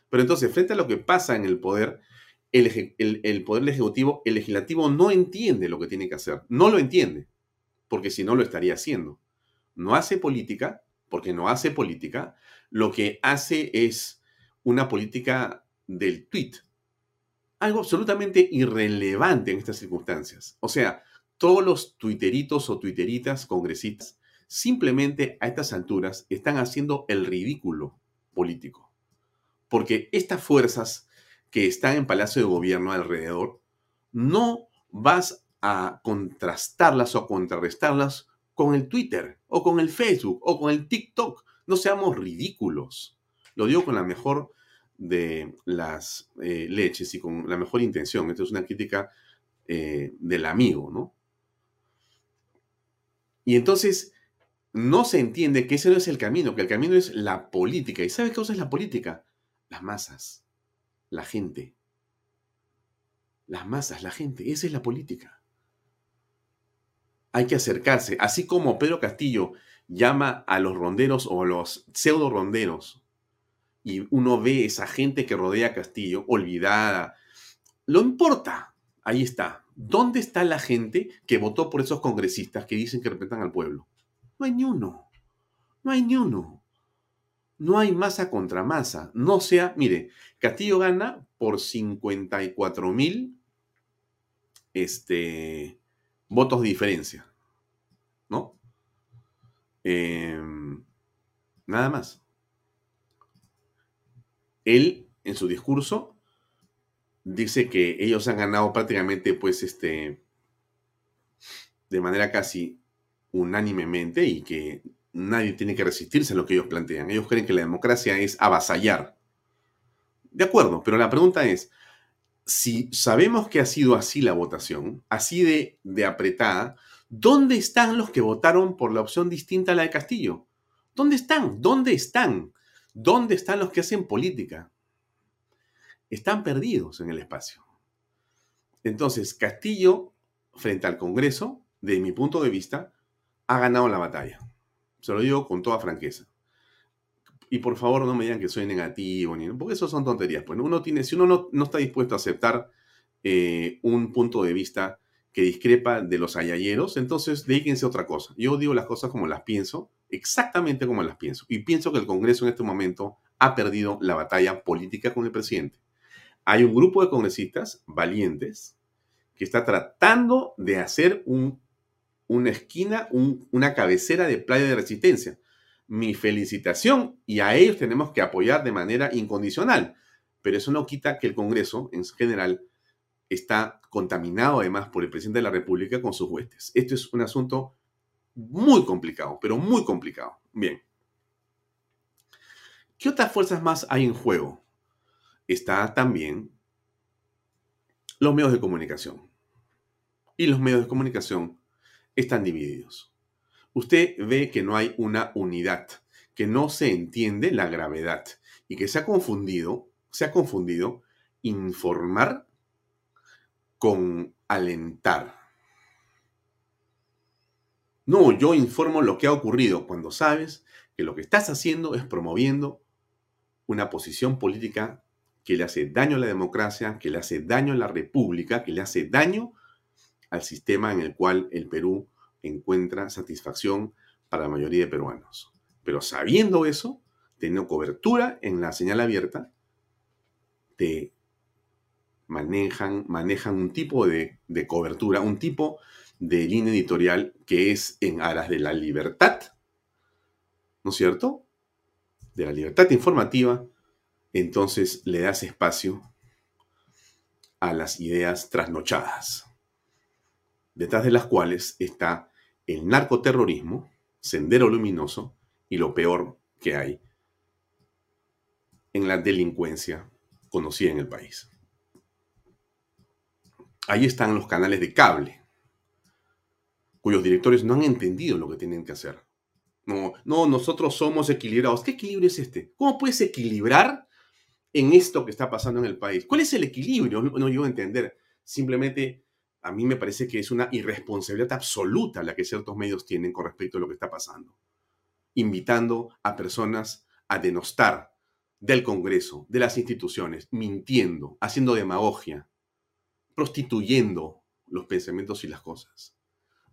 [0.09, 1.99] Pero entonces, frente a lo que pasa en el poder,
[2.51, 6.43] el, poder ejecutivo, el legislativo no entiende lo que tiene que hacer.
[6.47, 7.27] No lo entiende,
[7.87, 9.19] porque si no lo estaría haciendo.
[9.75, 12.35] No hace política, porque no hace política.
[12.69, 14.21] Lo que hace es
[14.63, 16.51] una política del tweet.
[17.59, 20.57] Algo absolutamente irrelevante en estas circunstancias.
[20.59, 21.03] O sea,
[21.37, 24.16] todos los tuiteritos o tuiteritas congresistas
[24.47, 27.99] simplemente a estas alturas están haciendo el ridículo
[28.33, 28.91] político.
[29.69, 31.07] Porque estas fuerzas
[31.51, 33.62] que están en Palacio de Gobierno alrededor,
[34.12, 40.71] no vas a contrastarlas o contrarrestarlas con el Twitter o con el Facebook o con
[40.71, 41.43] el TikTok.
[41.67, 43.17] No seamos ridículos.
[43.55, 44.51] Lo digo con la mejor
[44.97, 48.29] de las eh, leches y con la mejor intención.
[48.29, 49.12] Esto es una crítica
[49.67, 51.13] eh, del amigo, ¿no?
[53.45, 54.13] Y entonces,
[54.73, 58.03] no se entiende que ese no es el camino, que el camino es la política.
[58.03, 59.25] ¿Y sabe qué cosa es la política?
[59.69, 60.45] Las masas,
[61.10, 61.75] la gente.
[63.47, 64.51] Las masas, la gente.
[64.51, 65.41] Esa es la política.
[67.32, 68.17] Hay que acercarse.
[68.19, 69.53] Así como Pedro Castillo
[69.88, 73.03] llama a los ronderos o a los pseudo ronderos
[73.88, 77.15] y uno ve esa gente que rodea a Castillo, olvidada.
[77.86, 78.73] Lo importa.
[79.01, 79.63] Ahí está.
[79.75, 83.88] ¿Dónde está la gente que votó por esos congresistas que dicen que representan al pueblo?
[84.39, 85.10] No hay ni uno.
[85.84, 86.63] No hay ni uno.
[87.58, 89.12] No hay masa contra masa.
[89.13, 93.39] No sea, mire, Castillo gana por 54 mil
[94.73, 95.80] este,
[96.28, 97.26] votos de diferencia.
[98.30, 98.60] ¿No?
[99.84, 100.84] Em,
[101.65, 102.21] nada más.
[104.65, 106.15] Él, en su discurso,
[107.23, 110.21] dice que ellos han ganado prácticamente, pues, este,
[111.89, 112.80] de manera casi
[113.31, 117.09] unánimemente y que nadie tiene que resistirse a lo que ellos plantean.
[117.09, 119.17] Ellos creen que la democracia es avasallar.
[120.31, 121.71] De acuerdo, pero la pregunta es,
[122.45, 126.75] si sabemos que ha sido así la votación, así de, de apretada,
[127.09, 130.47] ¿dónde están los que votaron por la opción distinta a la de Castillo?
[130.95, 131.61] ¿Dónde están?
[131.61, 132.53] ¿Dónde están?
[132.93, 134.71] ¿Dónde están los que hacen política?
[136.09, 137.65] Están perdidos en el espacio.
[138.83, 140.13] Entonces, Castillo,
[140.53, 142.93] frente al Congreso, de mi punto de vista,
[143.47, 144.39] ha ganado la batalla.
[144.99, 146.27] Se lo digo con toda franqueza.
[147.49, 150.43] Y por favor no me digan que soy negativo, ni, porque eso son tonterías.
[150.43, 152.69] Pues uno tiene, si uno no, está dispuesto a aceptar
[153.23, 154.99] eh, un punto de vista
[155.31, 158.33] que discrepa de los ayayeros, entonces dedíquense a otra cosa.
[158.38, 161.45] Yo digo las cosas como las pienso, exactamente como las pienso.
[161.47, 165.31] Y pienso que el Congreso en este momento ha perdido la batalla política con el
[165.31, 165.79] presidente.
[166.43, 168.77] Hay un grupo de congresistas valientes
[169.36, 171.62] que está tratando de hacer un
[172.27, 175.39] una esquina, una cabecera de playa de resistencia.
[175.87, 179.95] Mi felicitación y a ellos tenemos que apoyar de manera incondicional.
[180.41, 182.61] Pero eso no quita que el Congreso, en general,
[183.29, 186.71] está contaminado además por el presidente de la República con sus huestes.
[186.73, 187.75] Esto es un asunto
[188.35, 190.39] muy complicado, pero muy complicado.
[190.53, 190.81] Bien.
[192.97, 194.63] ¿Qué otras fuerzas más hay en juego?
[195.47, 196.51] Está también
[198.19, 199.29] los medios de comunicación.
[200.35, 201.59] Y los medios de comunicación
[202.17, 203.13] están divididos.
[203.73, 205.88] Usted ve que no hay una unidad,
[206.36, 208.25] que no se entiende la gravedad
[208.67, 211.03] y que se ha confundido, se ha confundido
[211.43, 212.47] informar
[213.77, 215.38] con alentar.
[218.06, 222.03] No, yo informo lo que ha ocurrido cuando sabes que lo que estás haciendo es
[222.03, 222.82] promoviendo
[223.67, 225.03] una posición política
[225.43, 228.71] que le hace daño a la democracia, que le hace daño a la república, que
[228.71, 229.53] le hace daño
[230.29, 232.07] al sistema en el cual el Perú
[232.43, 233.93] encuentra satisfacción
[234.29, 235.51] para la mayoría de peruanos.
[235.83, 237.01] Pero sabiendo eso,
[237.37, 239.51] teniendo cobertura en la señal abierta,
[240.75, 241.13] te
[242.27, 245.79] manejan, manejan un tipo de, de cobertura, un tipo
[246.19, 249.39] de línea editorial que es en aras de la libertad,
[250.83, 251.45] ¿no es cierto?
[252.35, 253.65] De la libertad informativa,
[254.33, 256.01] entonces le das espacio
[257.59, 259.46] a las ideas trasnochadas
[260.77, 262.31] detrás de las cuales está
[262.67, 265.35] el narcoterrorismo, sendero luminoso
[265.69, 267.01] y lo peor que hay
[268.93, 270.09] en la delincuencia
[270.49, 271.49] conocida en el país.
[273.87, 275.41] Ahí están los canales de cable,
[277.01, 279.25] cuyos directores no han entendido lo que tienen que hacer.
[279.85, 281.81] No, no, nosotros somos equilibrados.
[281.81, 282.73] ¿Qué equilibrio es este?
[282.75, 284.07] ¿Cómo puedes equilibrar
[284.73, 286.25] en esto que está pasando en el país?
[286.25, 287.21] ¿Cuál es el equilibrio?
[287.21, 288.17] No, no llego a entender.
[288.43, 289.26] Simplemente
[289.67, 293.45] a mí me parece que es una irresponsabilidad absoluta la que ciertos medios tienen con
[293.45, 294.58] respecto a lo que está pasando,
[295.34, 298.15] invitando a personas a denostar
[298.62, 302.47] del Congreso, de las instituciones, mintiendo, haciendo demagogia,
[303.36, 306.15] prostituyendo los pensamientos y las cosas,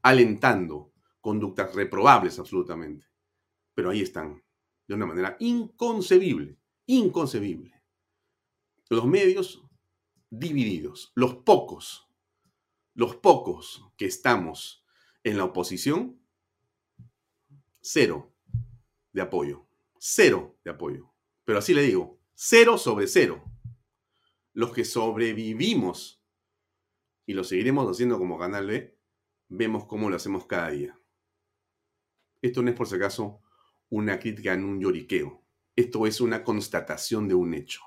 [0.00, 3.08] alentando conductas reprobables absolutamente.
[3.74, 4.40] Pero ahí están,
[4.86, 7.82] de una manera inconcebible, inconcebible.
[8.88, 9.64] Los medios
[10.30, 12.03] divididos, los pocos
[12.94, 14.84] los pocos que estamos
[15.24, 16.20] en la oposición,
[17.80, 18.32] cero
[19.12, 19.66] de apoyo.
[19.98, 21.12] Cero de apoyo.
[21.44, 23.44] Pero así le digo, cero sobre cero.
[24.52, 26.22] Los que sobrevivimos
[27.26, 28.96] y lo seguiremos haciendo como Canal B,
[29.48, 30.98] vemos cómo lo hacemos cada día.
[32.42, 33.40] Esto no es por si acaso
[33.88, 35.42] una crítica en un lloriqueo.
[35.74, 37.80] Esto es una constatación de un hecho.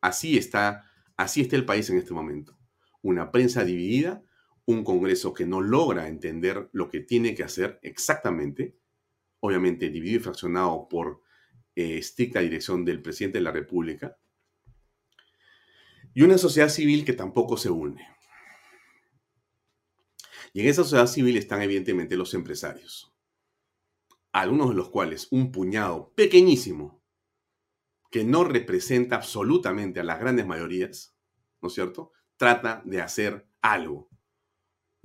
[0.00, 2.56] Así está, así está el país en este momento.
[3.02, 4.22] Una prensa dividida
[4.66, 8.76] un Congreso que no logra entender lo que tiene que hacer exactamente,
[9.40, 11.22] obviamente dividido y fraccionado por
[11.76, 14.18] eh, estricta dirección del presidente de la República,
[16.12, 18.08] y una sociedad civil que tampoco se une.
[20.52, 23.14] Y en esa sociedad civil están evidentemente los empresarios,
[24.32, 27.02] algunos de los cuales un puñado pequeñísimo,
[28.10, 31.16] que no representa absolutamente a las grandes mayorías,
[31.60, 34.08] ¿no es cierto?, trata de hacer algo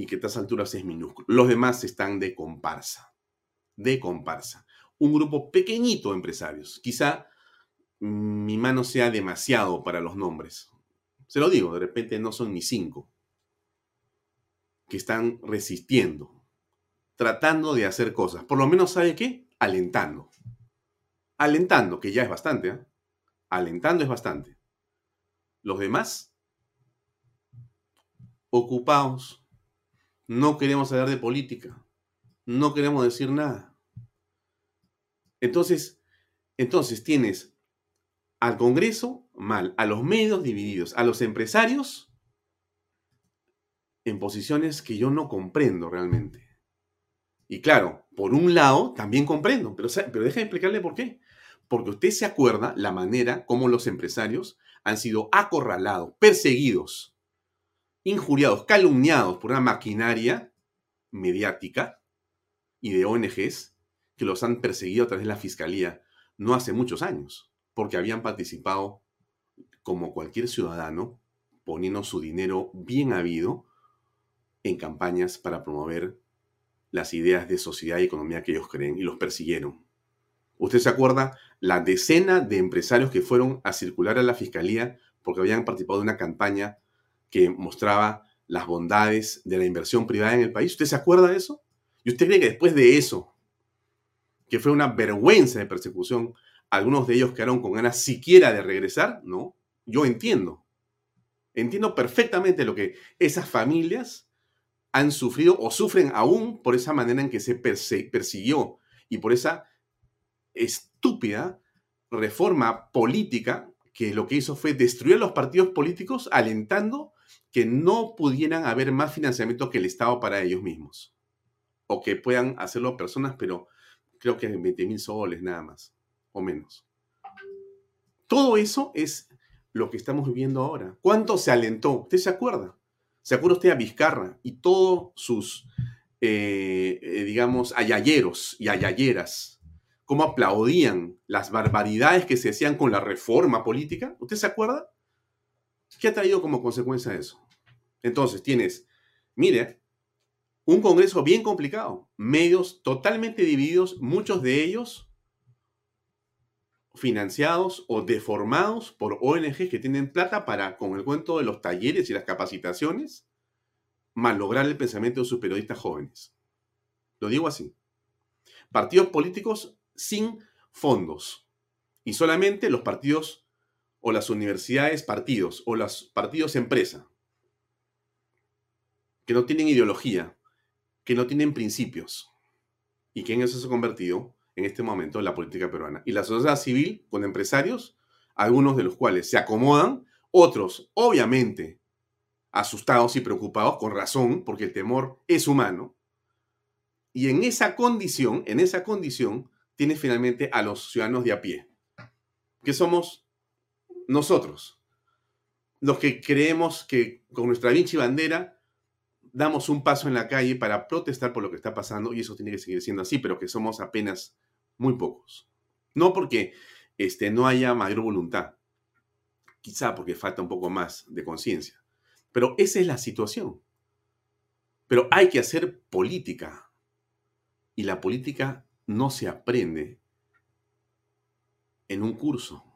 [0.02, 1.28] y que a estas alturas es minúsculo.
[1.30, 3.14] Los demás están de comparsa,
[3.76, 4.66] de comparsa.
[4.98, 6.80] Un grupo pequeñito de empresarios.
[6.82, 7.28] Quizá
[8.00, 10.72] mm, mi mano sea demasiado para los nombres.
[11.28, 13.12] Se lo digo, de repente no son ni cinco.
[14.90, 16.44] Que están resistiendo,
[17.16, 18.44] tratando de hacer cosas.
[18.44, 19.48] Por lo menos, ¿sabe qué?
[19.60, 20.32] Alentando.
[21.38, 22.70] Alentando, que ya es bastante.
[22.70, 22.86] ¿eh?
[23.52, 24.58] Alentando es bastante.
[25.62, 26.34] Los demás,
[28.50, 29.41] ocupados
[30.32, 31.86] no queremos hablar de política.
[32.46, 33.76] No queremos decir nada.
[35.42, 36.02] Entonces,
[36.56, 37.54] entonces tienes
[38.40, 42.14] al Congreso mal, a los medios divididos, a los empresarios
[44.06, 46.48] en posiciones que yo no comprendo realmente.
[47.50, 51.20] Y claro, por un lado también comprendo, pero, pero déjame explicarle por qué.
[51.68, 57.11] Porque usted se acuerda la manera como los empresarios han sido acorralados, perseguidos,
[58.04, 60.54] injuriados, calumniados por una maquinaria
[61.12, 62.02] mediática
[62.80, 63.76] y de ONGs
[64.16, 66.02] que los han perseguido a través de la fiscalía
[66.38, 69.02] no hace muchos años, porque habían participado
[69.84, 71.20] como cualquier ciudadano,
[71.64, 73.66] poniendo su dinero bien habido
[74.64, 76.20] en campañas para promover
[76.92, 79.86] las ideas de sociedad y economía que ellos creen y los persiguieron.
[80.58, 85.42] ¿Usted se acuerda la decena de empresarios que fueron a circular a la fiscalía porque
[85.42, 86.78] habían participado de una campaña
[87.32, 90.74] que mostraba las bondades de la inversión privada en el país.
[90.74, 91.64] ¿Usted se acuerda de eso?
[92.04, 93.34] ¿Y usted cree que después de eso,
[94.50, 96.34] que fue una vergüenza de persecución,
[96.70, 99.22] algunos de ellos quedaron con ganas siquiera de regresar?
[99.24, 99.56] No,
[99.86, 100.66] yo entiendo.
[101.54, 104.30] Entiendo perfectamente lo que esas familias
[104.92, 109.66] han sufrido o sufren aún por esa manera en que se persiguió y por esa
[110.54, 111.62] estúpida
[112.10, 117.14] reforma política que lo que hizo fue destruir los partidos políticos alentando
[117.52, 121.14] que no pudieran haber más financiamiento que el Estado para ellos mismos.
[121.88, 123.68] O que puedan hacerlo personas, pero
[124.20, 125.94] creo que en 20 mil soles nada más,
[126.32, 126.86] o menos.
[128.28, 129.28] Todo eso es
[129.74, 130.98] lo que estamos viviendo ahora.
[131.02, 132.04] ¿Cuánto se alentó?
[132.04, 132.78] ¿Usted se acuerda?
[133.22, 135.68] ¿Se acuerda usted a Vizcarra y todos sus,
[136.22, 139.62] eh, eh, digamos, ayayeros y ayayeras?
[140.06, 144.16] ¿Cómo aplaudían las barbaridades que se hacían con la reforma política?
[144.20, 144.91] ¿Usted se acuerda?
[146.00, 147.40] ¿Qué ha traído como consecuencia eso?
[148.04, 148.88] Entonces tienes,
[149.36, 149.82] mire,
[150.66, 155.12] un Congreso bien complicado, medios totalmente divididos, muchos de ellos
[156.96, 162.10] financiados o deformados por ONGs que tienen plata para, con el cuento de los talleres
[162.10, 163.28] y las capacitaciones,
[164.14, 166.36] malograr el pensamiento de sus periodistas jóvenes.
[167.20, 167.76] Lo digo así.
[168.72, 170.40] Partidos políticos sin
[170.72, 171.48] fondos.
[172.04, 173.48] Y solamente los partidos
[174.02, 177.08] o las universidades partidos o los partidos empresa.
[179.26, 180.38] Que no tienen ideología,
[181.04, 182.30] que no tienen principios.
[183.14, 186.04] Y que en eso se ha convertido en este momento en la política peruana.
[186.06, 187.98] Y la sociedad civil con empresarios,
[188.36, 191.80] algunos de los cuales se acomodan, otros obviamente
[192.52, 195.96] asustados y preocupados con razón, porque el temor es humano.
[197.14, 201.70] Y en esa condición, en esa condición, tiene finalmente a los ciudadanos de a pie,
[202.64, 203.21] que somos
[204.12, 204.78] nosotros,
[205.80, 208.62] los que creemos que con nuestra Vinci bandera
[209.22, 212.36] damos un paso en la calle para protestar por lo que está pasando y eso
[212.36, 214.38] tiene que seguir siendo así, pero que somos apenas
[214.78, 215.50] muy pocos.
[215.94, 216.54] No porque
[216.98, 218.56] este, no haya mayor voluntad,
[219.62, 221.82] quizá porque falta un poco más de conciencia,
[222.34, 223.62] pero esa es la situación.
[224.88, 226.70] Pero hay que hacer política
[227.76, 230.02] y la política no se aprende
[231.88, 232.71] en un curso.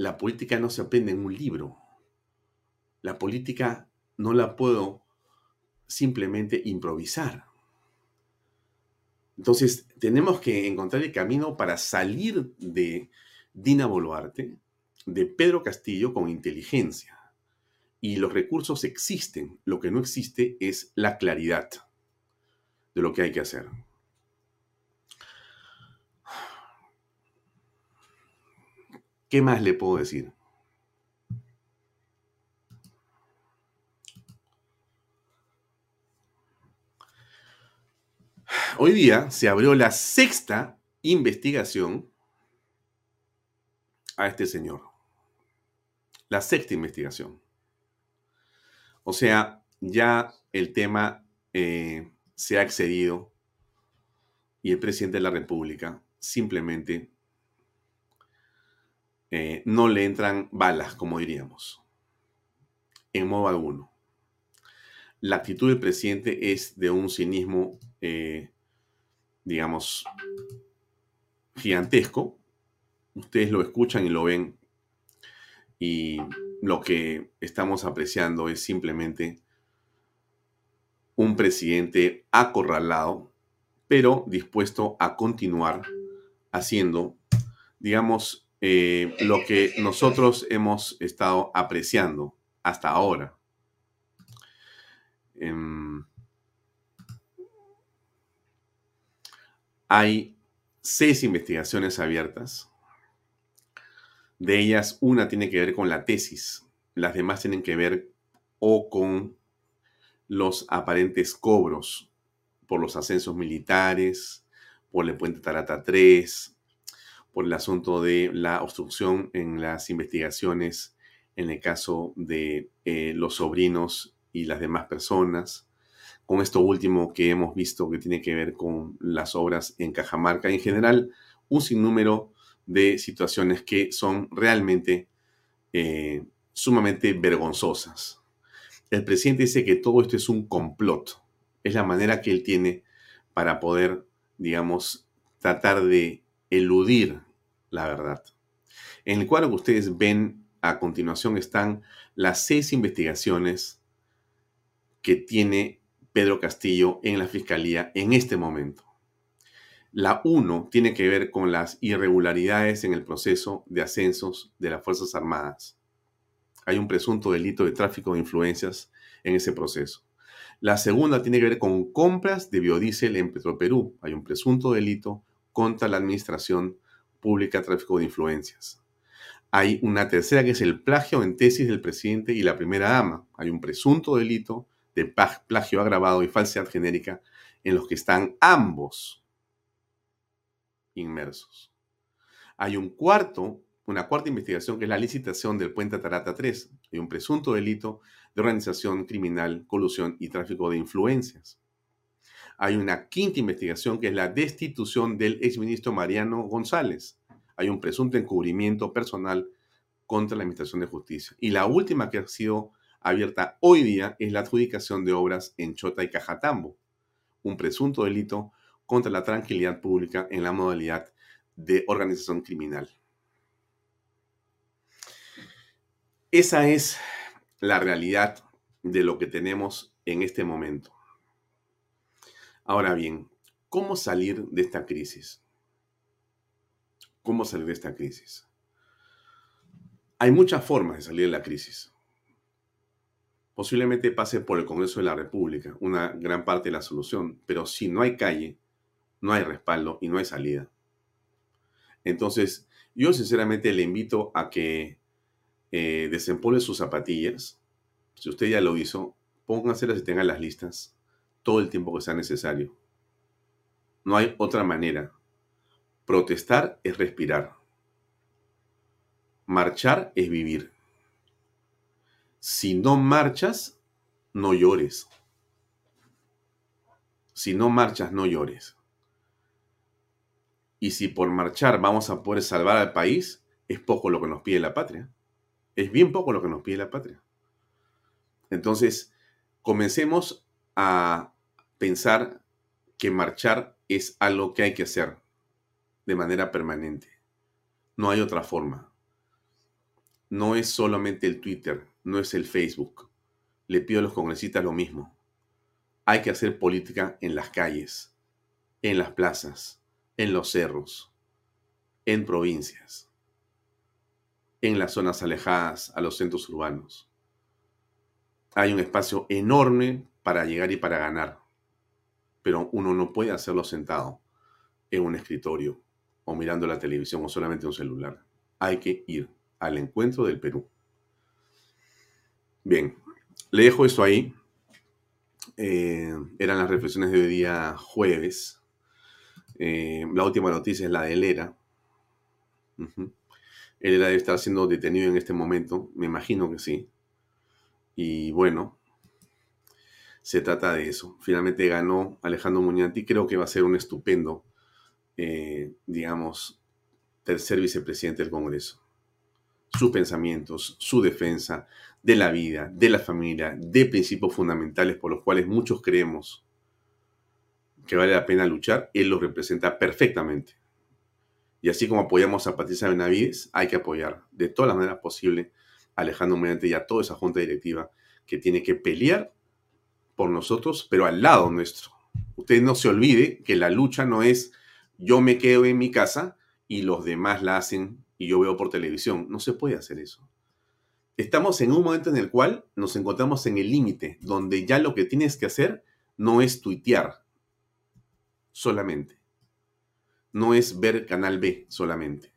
[0.00, 1.76] La política no se aprende en un libro.
[3.02, 5.02] La política no la puedo
[5.88, 7.44] simplemente improvisar.
[9.36, 13.10] Entonces, tenemos que encontrar el camino para salir de
[13.52, 14.56] Dina Boluarte,
[15.04, 17.20] de Pedro Castillo con inteligencia.
[18.00, 19.60] Y los recursos existen.
[19.66, 21.68] Lo que no existe es la claridad
[22.94, 23.66] de lo que hay que hacer.
[29.30, 30.32] ¿Qué más le puedo decir?
[38.76, 42.10] Hoy día se abrió la sexta investigación
[44.16, 44.82] a este señor.
[46.28, 47.40] La sexta investigación.
[49.04, 53.32] O sea, ya el tema eh, se ha excedido
[54.60, 57.12] y el presidente de la República simplemente
[59.30, 61.82] eh, no le entran balas, como diríamos,
[63.12, 63.92] en modo alguno.
[65.20, 68.50] La actitud del presidente es de un cinismo, eh,
[69.44, 70.04] digamos,
[71.56, 72.38] gigantesco.
[73.14, 74.56] Ustedes lo escuchan y lo ven
[75.78, 76.18] y
[76.62, 79.40] lo que estamos apreciando es simplemente
[81.16, 83.32] un presidente acorralado,
[83.88, 85.82] pero dispuesto a continuar
[86.52, 87.16] haciendo,
[87.78, 93.34] digamos, eh, lo que nosotros hemos estado apreciando hasta ahora.
[95.34, 96.04] Em,
[99.88, 100.36] hay
[100.82, 102.70] seis investigaciones abiertas.
[104.38, 106.66] De ellas, una tiene que ver con la tesis.
[106.94, 108.10] Las demás tienen que ver
[108.58, 109.36] o con
[110.28, 112.10] los aparentes cobros
[112.66, 114.46] por los ascensos militares,
[114.92, 116.56] por el puente Tarata 3,
[117.32, 120.96] por el asunto de la obstrucción en las investigaciones
[121.36, 125.68] en el caso de eh, los sobrinos y las demás personas,
[126.26, 130.48] con esto último que hemos visto que tiene que ver con las obras en Cajamarca,
[130.48, 131.10] en general
[131.48, 132.32] un sinnúmero
[132.66, 135.08] de situaciones que son realmente
[135.72, 138.20] eh, sumamente vergonzosas.
[138.90, 141.20] El presidente dice que todo esto es un complot,
[141.64, 142.84] es la manera que él tiene
[143.34, 144.04] para poder,
[144.38, 145.08] digamos,
[145.38, 147.20] tratar de eludir
[147.70, 148.22] la verdad.
[149.04, 151.82] En el cuadro que ustedes ven a continuación están
[152.14, 153.80] las seis investigaciones
[155.02, 155.80] que tiene
[156.12, 158.84] Pedro Castillo en la Fiscalía en este momento.
[159.92, 164.84] La 1 tiene que ver con las irregularidades en el proceso de ascensos de las
[164.84, 165.78] Fuerzas Armadas.
[166.66, 168.92] Hay un presunto delito de tráfico de influencias
[169.24, 170.04] en ese proceso.
[170.60, 173.96] La segunda tiene que ver con compras de biodiesel en Petroperú.
[174.02, 175.24] Hay un presunto delito
[175.60, 176.78] contra la administración
[177.20, 178.82] pública tráfico de influencias.
[179.50, 183.26] Hay una tercera que es el plagio en tesis del presidente y la primera dama.
[183.36, 187.20] Hay un presunto delito de plagio agravado y falsedad genérica
[187.62, 189.22] en los que están ambos
[190.94, 191.70] inmersos.
[192.56, 196.96] Hay un cuarto, una cuarta investigación que es la licitación del puente Tarata 3 y
[196.96, 198.00] un presunto delito
[198.34, 201.60] de organización criminal, colusión y tráfico de influencias.
[202.62, 207.18] Hay una quinta investigación que es la destitución del exministro Mariano González.
[207.56, 209.48] Hay un presunto encubrimiento personal
[210.04, 211.34] contra la Administración de Justicia.
[211.40, 215.74] Y la última que ha sido abierta hoy día es la adjudicación de obras en
[215.74, 216.76] Chota y Cajatambo,
[217.42, 218.52] un presunto delito
[218.84, 221.10] contra la tranquilidad pública en la modalidad
[221.56, 222.90] de organización criminal.
[226.30, 226.98] Esa es
[227.58, 228.44] la realidad
[228.82, 230.99] de lo que tenemos en este momento.
[232.70, 233.28] Ahora bien,
[233.68, 235.42] ¿cómo salir de esta crisis?
[237.20, 238.48] ¿Cómo salir de esta crisis?
[240.20, 241.92] Hay muchas formas de salir de la crisis.
[243.56, 247.66] Posiblemente pase por el Congreso de la República, una gran parte de la solución, pero
[247.66, 248.56] si no hay calle,
[249.20, 250.70] no hay respaldo y no hay salida.
[252.04, 255.00] Entonces, yo sinceramente le invito a que
[255.72, 256.08] eh,
[256.60, 257.60] sus zapatillas.
[258.14, 260.94] Si usted ya lo hizo, pónganselas y tengan las listas
[261.42, 262.74] todo el tiempo que sea necesario.
[264.04, 265.12] No hay otra manera.
[266.04, 267.54] Protestar es respirar.
[269.46, 270.72] Marchar es vivir.
[272.38, 273.78] Si no marchas,
[274.32, 275.08] no llores.
[277.32, 278.76] Si no marchas, no llores.
[280.78, 284.42] Y si por marchar vamos a poder salvar al país, es poco lo que nos
[284.42, 285.10] pide la patria.
[285.76, 287.22] Es bien poco lo que nos pide la patria.
[288.48, 289.12] Entonces,
[289.62, 290.46] comencemos
[290.82, 291.34] a
[291.76, 292.40] pensar
[292.96, 295.18] que marchar es algo que hay que hacer
[296.06, 297.08] de manera permanente.
[297.96, 298.90] No hay otra forma.
[300.30, 303.10] No es solamente el Twitter, no es el Facebook.
[303.66, 305.14] Le pido a los congresistas lo mismo.
[306.06, 308.16] Hay que hacer política en las calles,
[308.80, 309.82] en las plazas,
[310.16, 311.12] en los cerros,
[312.06, 313.10] en provincias
[314.62, 317.08] en las zonas alejadas a los centros urbanos.
[318.54, 321.40] Hay un espacio enorme para llegar y para ganar,
[322.40, 324.20] pero uno no puede hacerlo sentado
[324.88, 325.82] en un escritorio
[326.22, 328.24] o mirando la televisión o solamente un celular.
[328.60, 329.28] Hay que ir
[329.58, 330.68] al encuentro del Perú.
[332.62, 332.96] Bien,
[333.50, 334.32] le dejo eso ahí.
[335.56, 338.62] Eh, eran las reflexiones de hoy día jueves.
[339.58, 341.58] Eh, la última noticia es la de Lera.
[342.78, 346.88] Él debe estar siendo detenido en este momento, me imagino que sí.
[347.96, 348.79] Y bueno,
[350.22, 351.16] se trata de eso.
[351.20, 354.44] Finalmente ganó Alejandro Muñanti, creo que va a ser un estupendo,
[355.16, 356.60] eh, digamos,
[357.24, 358.82] tercer vicepresidente del Congreso.
[359.72, 361.68] Sus pensamientos, su defensa
[362.02, 366.44] de la vida, de la familia, de principios fundamentales por los cuales muchos creemos
[367.86, 370.54] que vale la pena luchar, él los representa perfectamente.
[371.60, 375.48] Y así como apoyamos a Patricia Benavides, hay que apoyar de todas las maneras posibles
[375.96, 377.90] a Alejandro Mediante y a toda esa junta directiva
[378.26, 379.32] que tiene que pelear
[380.20, 381.92] por nosotros, pero al lado nuestro.
[382.36, 384.52] Usted no se olvide que la lucha no es
[384.98, 386.36] yo me quedo en mi casa
[386.68, 389.28] y los demás la hacen y yo veo por televisión.
[389.30, 390.28] No se puede hacer eso.
[391.16, 394.94] Estamos en un momento en el cual nos encontramos en el límite, donde ya lo
[394.94, 395.84] que tienes que hacer
[396.18, 397.24] no es tuitear
[398.52, 399.20] solamente
[400.32, 402.32] no es ver Canal B solamente.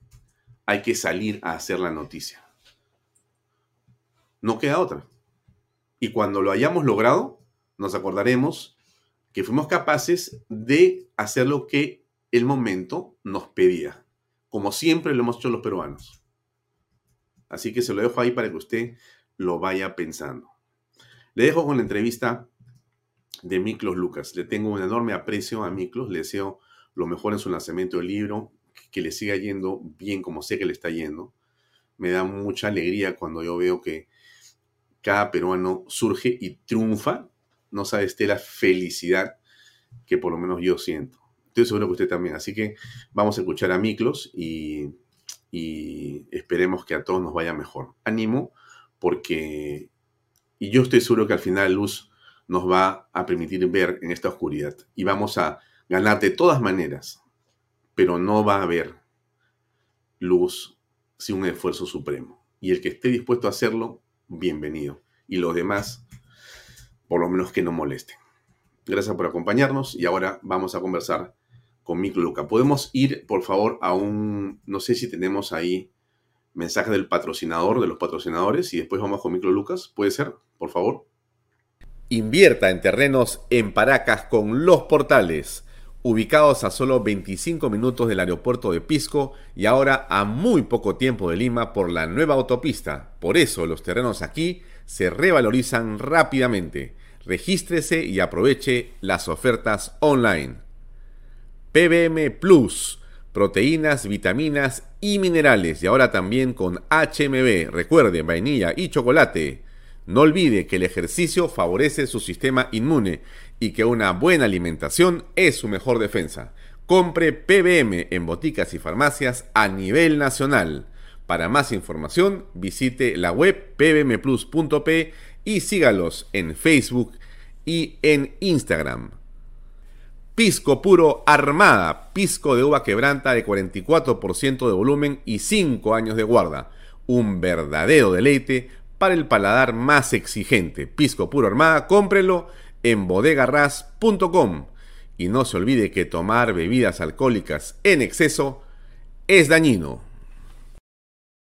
[0.65, 2.43] Hay que salir a hacer la noticia.
[4.41, 5.05] No queda otra.
[5.99, 7.42] Y cuando lo hayamos logrado,
[7.77, 8.77] nos acordaremos
[9.31, 14.05] que fuimos capaces de hacer lo que el momento nos pedía,
[14.49, 16.23] como siempre lo hemos hecho los peruanos.
[17.49, 18.97] Así que se lo dejo ahí para que usted
[19.37, 20.49] lo vaya pensando.
[21.35, 22.49] Le dejo con la entrevista
[23.43, 24.35] de Miklos Lucas.
[24.35, 26.59] Le tengo un enorme aprecio a Miklos, le deseo
[26.95, 28.51] lo mejor en su lanzamiento del libro,
[28.91, 31.33] que le siga yendo bien como sé que le está yendo.
[31.97, 34.07] Me da mucha alegría cuando yo veo que
[35.01, 37.29] cada peruano surge y triunfa.
[37.73, 39.37] No sabe usted la felicidad
[40.05, 41.19] que por lo menos yo siento.
[41.47, 42.35] Estoy seguro que usted también.
[42.35, 42.75] Así que
[43.11, 44.95] vamos a escuchar a Miklos y,
[46.31, 47.95] esperemos que a todos nos vaya mejor.
[48.03, 48.53] Ánimo,
[48.99, 49.89] porque.
[50.57, 52.09] Y yo estoy seguro que al final Luz
[52.47, 54.75] nos va a permitir ver en esta oscuridad.
[54.95, 55.59] Y vamos a
[55.89, 57.21] ganar de todas maneras,
[57.95, 58.95] pero no va a haber
[60.19, 60.79] luz
[61.17, 62.45] sin un esfuerzo supremo.
[62.59, 65.03] Y el que esté dispuesto a hacerlo, bienvenido.
[65.27, 66.02] Y los demás,
[67.07, 68.17] por lo menos que no molesten.
[68.85, 71.35] Gracias por acompañarnos y ahora vamos a conversar
[71.83, 72.47] con Micro Luca.
[72.47, 75.91] ¿Podemos ir, por favor, a un, no sé si tenemos ahí
[76.53, 79.91] mensaje del patrocinador, de los patrocinadores, y después vamos con Micro Lucas?
[79.95, 81.07] ¿Puede ser, por favor?
[82.09, 85.65] Invierta en terrenos en Paracas con los portales,
[86.03, 91.29] ubicados a solo 25 minutos del aeropuerto de Pisco y ahora a muy poco tiempo
[91.29, 93.15] de Lima por la nueva autopista.
[93.19, 96.95] Por eso los terrenos aquí se revalorizan rápidamente.
[97.25, 100.55] Regístrese y aproveche las ofertas online.
[101.71, 102.99] PBM Plus,
[103.31, 109.63] proteínas, vitaminas y minerales y ahora también con HMB, recuerde, vainilla y chocolate.
[110.05, 113.21] No olvide que el ejercicio favorece su sistema inmune
[113.59, 116.53] y que una buena alimentación es su mejor defensa.
[116.85, 120.87] Compre PBM en boticas y farmacias a nivel nacional.
[121.25, 125.13] Para más información, visite la web pbmplus.p
[125.45, 127.13] y sígalos en Facebook
[127.65, 129.11] y en Instagram.
[130.35, 136.23] Pisco puro Armada, pisco de uva quebranta de 44% de volumen y 5 años de
[136.23, 136.71] guarda.
[137.05, 140.87] Un verdadero deleite para el paladar más exigente.
[140.87, 142.47] Pisco Puro Armada, cómprelo
[142.83, 144.65] en bodegarras.com.
[145.17, 148.63] Y no se olvide que tomar bebidas alcohólicas en exceso
[149.27, 150.01] es dañino.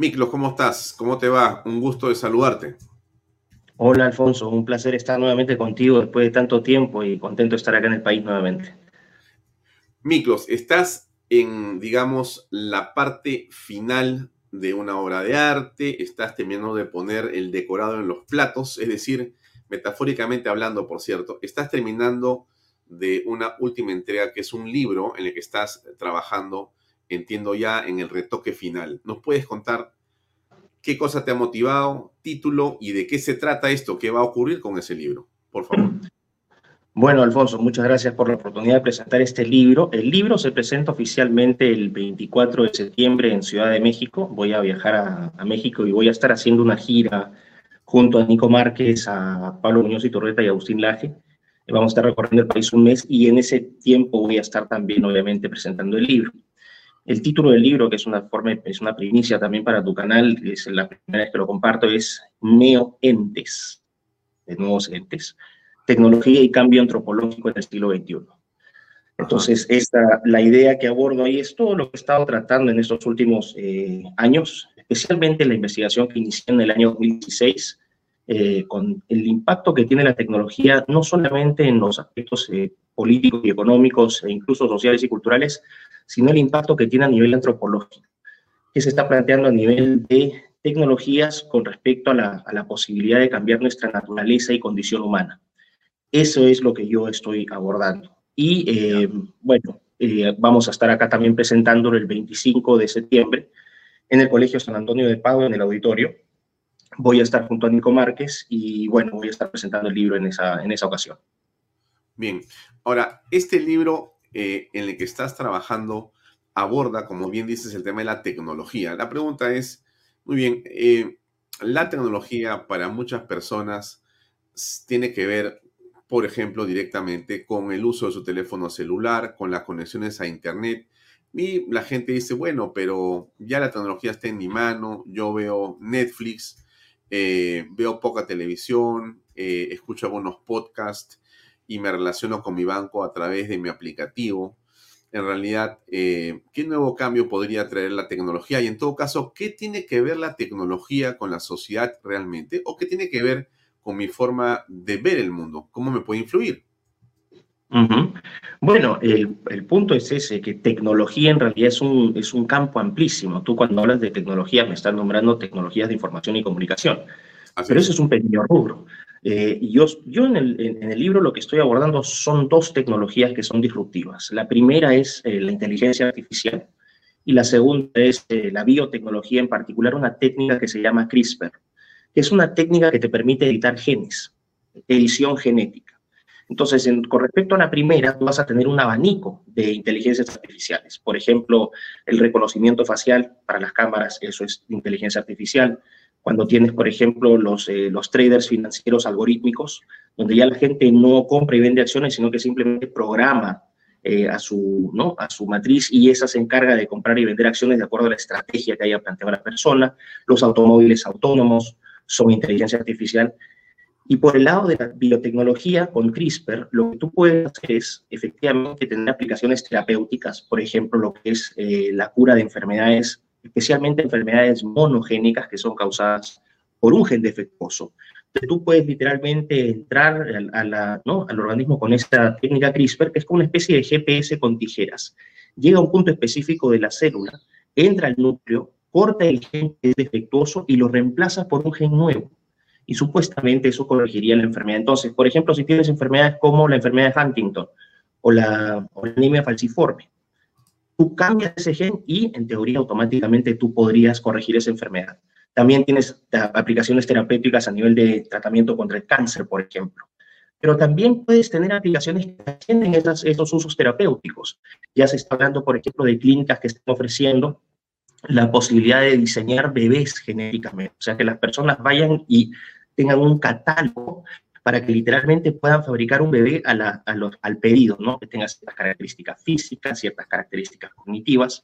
[0.00, 0.94] Miklos, ¿cómo estás?
[0.96, 1.60] ¿Cómo te va?
[1.66, 2.76] Un gusto de saludarte.
[3.76, 7.74] Hola Alfonso, un placer estar nuevamente contigo después de tanto tiempo y contento de estar
[7.74, 8.74] acá en el país nuevamente.
[10.02, 16.86] Miklos, estás en, digamos, la parte final de una obra de arte, estás terminando de
[16.86, 19.34] poner el decorado en los platos, es decir,
[19.68, 22.46] metafóricamente hablando, por cierto, estás terminando
[22.86, 26.72] de una última entrega que es un libro en el que estás trabajando
[27.10, 29.00] entiendo ya en el retoque final.
[29.04, 29.94] ¿Nos puedes contar
[30.82, 34.24] qué cosa te ha motivado, título y de qué se trata esto, qué va a
[34.24, 35.28] ocurrir con ese libro?
[35.50, 35.90] Por favor.
[36.92, 39.90] Bueno, Alfonso, muchas gracias por la oportunidad de presentar este libro.
[39.92, 44.26] El libro se presenta oficialmente el 24 de septiembre en Ciudad de México.
[44.26, 47.32] Voy a viajar a, México y voy a estar haciendo una gira
[47.84, 51.14] junto a Nico Márquez, a Pablo Muñoz y Torreta y a Agustín Laje.
[51.68, 54.66] Vamos a estar recorriendo el país un mes y en ese tiempo voy a estar
[54.66, 56.32] también, obviamente, presentando el libro.
[57.04, 60.38] El título del libro, que es una, forma, es una primicia también para tu canal,
[60.44, 63.82] es la primera vez que lo comparto, es Neoentes,
[64.46, 65.36] de nuevos entes,
[65.86, 68.16] tecnología y cambio antropológico en el siglo XXI.
[69.18, 72.78] Entonces, esta, la idea que abordo ahí es todo lo que he estado tratando en
[72.78, 77.79] estos últimos eh, años, especialmente la investigación que inicié en el año 2016,
[78.32, 83.40] eh, con el impacto que tiene la tecnología, no solamente en los aspectos eh, políticos
[83.42, 85.60] y económicos e incluso sociales y culturales,
[86.06, 88.06] sino el impacto que tiene a nivel antropológico,
[88.72, 93.60] que se está planteando a nivel de tecnologías con respecto a la, posibilidad de cambiar
[93.60, 95.40] nuestra naturaleza y condición humana.
[96.12, 98.16] Eso es lo que yo estoy abordando.
[98.36, 99.08] Y eh,
[99.40, 103.50] bueno, eh, vamos a estar acá también presentándolo el 25 de septiembre
[104.08, 106.14] en el Colegio San Antonio de Padua, en el auditorio.
[106.98, 110.16] Voy a estar junto a Nico Márquez y bueno, voy a estar presentando el libro
[110.16, 111.18] en esa, en esa ocasión.
[112.16, 112.42] Bien,
[112.84, 116.12] ahora, este libro eh, en el que estás trabajando
[116.54, 118.94] aborda, como bien dices, el tema de la tecnología.
[118.94, 119.84] La pregunta es,
[120.24, 121.18] muy bien, eh,
[121.60, 124.02] la tecnología para muchas personas
[124.86, 125.62] tiene que ver,
[126.06, 130.88] por ejemplo, directamente con el uso de su teléfono celular, con las conexiones a Internet.
[131.32, 135.78] Y la gente dice, bueno, pero ya la tecnología está en mi mano, yo veo
[135.80, 136.64] Netflix,
[137.10, 141.20] eh, veo poca televisión, escucho algunos podcasts,
[141.70, 144.58] y me relaciono con mi banco a través de mi aplicativo.
[145.12, 148.60] En realidad, eh, ¿qué nuevo cambio podría traer la tecnología?
[148.60, 152.62] Y en todo caso, ¿qué tiene que ver la tecnología con la sociedad realmente?
[152.64, 153.50] ¿O qué tiene que ver
[153.82, 155.68] con mi forma de ver el mundo?
[155.70, 156.64] ¿Cómo me puede influir?
[158.60, 162.80] Bueno, el, el, punto es ese, que tecnología en realidad es un, es un campo
[162.80, 163.42] amplísimo.
[163.42, 167.00] Tú cuando hablas de tecnología me estás nombrando tecnologías de información y comunicación.
[167.66, 168.86] Pero eso es un pequeño rubro.
[169.22, 172.72] Eh, y yo, yo en, el, en, el, libro lo que estoy abordando son dos
[172.72, 174.30] tecnologías que son disruptivas.
[174.32, 176.66] La primera es eh, la inteligencia artificial
[177.24, 181.52] y la segunda es eh, la biotecnología, en particular una técnica que se llama CRISPR,
[182.14, 184.34] que es una técnica que te permite editar genes,
[184.88, 185.89] edición genética.
[186.50, 190.98] Entonces, en, con respecto a la primera, vas a tener un abanico de inteligencias artificiales.
[190.98, 191.70] Por ejemplo,
[192.04, 195.78] el reconocimiento facial para las cámaras, eso es inteligencia artificial
[196.22, 199.80] cuando tienes, por ejemplo, los, eh, los traders financieros algorítmicos,
[200.16, 203.62] donde ya la gente no compra y vende acciones, sino que simplemente programa
[204.02, 205.14] eh, a, su, ¿no?
[205.18, 208.10] a su matriz y esa se encarga de comprar y vender acciones de acuerdo a
[208.10, 209.94] la estrategia que haya planteado la persona.
[210.26, 211.76] Los automóviles autónomos
[212.06, 213.34] son inteligencia artificial.
[214.12, 218.04] Y por el lado de la biotecnología, con CRISPR, lo que tú puedes hacer es
[218.10, 224.02] efectivamente tener aplicaciones terapéuticas, por ejemplo, lo que es eh, la cura de enfermedades especialmente
[224.02, 226.42] enfermedades monogénicas que son causadas
[226.80, 227.92] por un gen defectuoso.
[228.26, 233.36] Entonces, tú puedes literalmente entrar a al organismo con esta técnica CRISPR, que es como
[233.36, 235.14] una especie de GPS con tijeras.
[235.54, 237.40] Llega a un punto específico de la célula,
[237.76, 241.92] entra al núcleo, corta el gen que es defectuoso y lo reemplaza por un gen
[241.92, 242.28] nuevo.
[242.86, 244.80] Y supuestamente eso corregiría la enfermedad.
[244.80, 247.68] Entonces, por ejemplo, si tienes enfermedades como la enfermedad de Huntington
[248.20, 250.10] o la, o la anemia falciforme,
[250.96, 255.18] tú cambias ese gen y en teoría automáticamente tú podrías corregir esa enfermedad.
[255.54, 260.06] También tienes aplicaciones terapéuticas a nivel de tratamiento contra el cáncer, por ejemplo.
[260.60, 264.60] Pero también puedes tener aplicaciones que atienden esos usos terapéuticos.
[264.94, 267.62] Ya se está hablando, por ejemplo, de clínicas que están ofreciendo
[268.28, 270.94] la posibilidad de diseñar bebés genéticamente.
[270.98, 272.52] O sea, que las personas vayan y
[272.94, 274.24] tengan un catálogo
[274.62, 277.02] para que literalmente puedan fabricar un bebé a
[277.42, 278.18] al pedido, ¿no?
[278.18, 281.62] Que tenga ciertas características físicas, ciertas características cognitivas.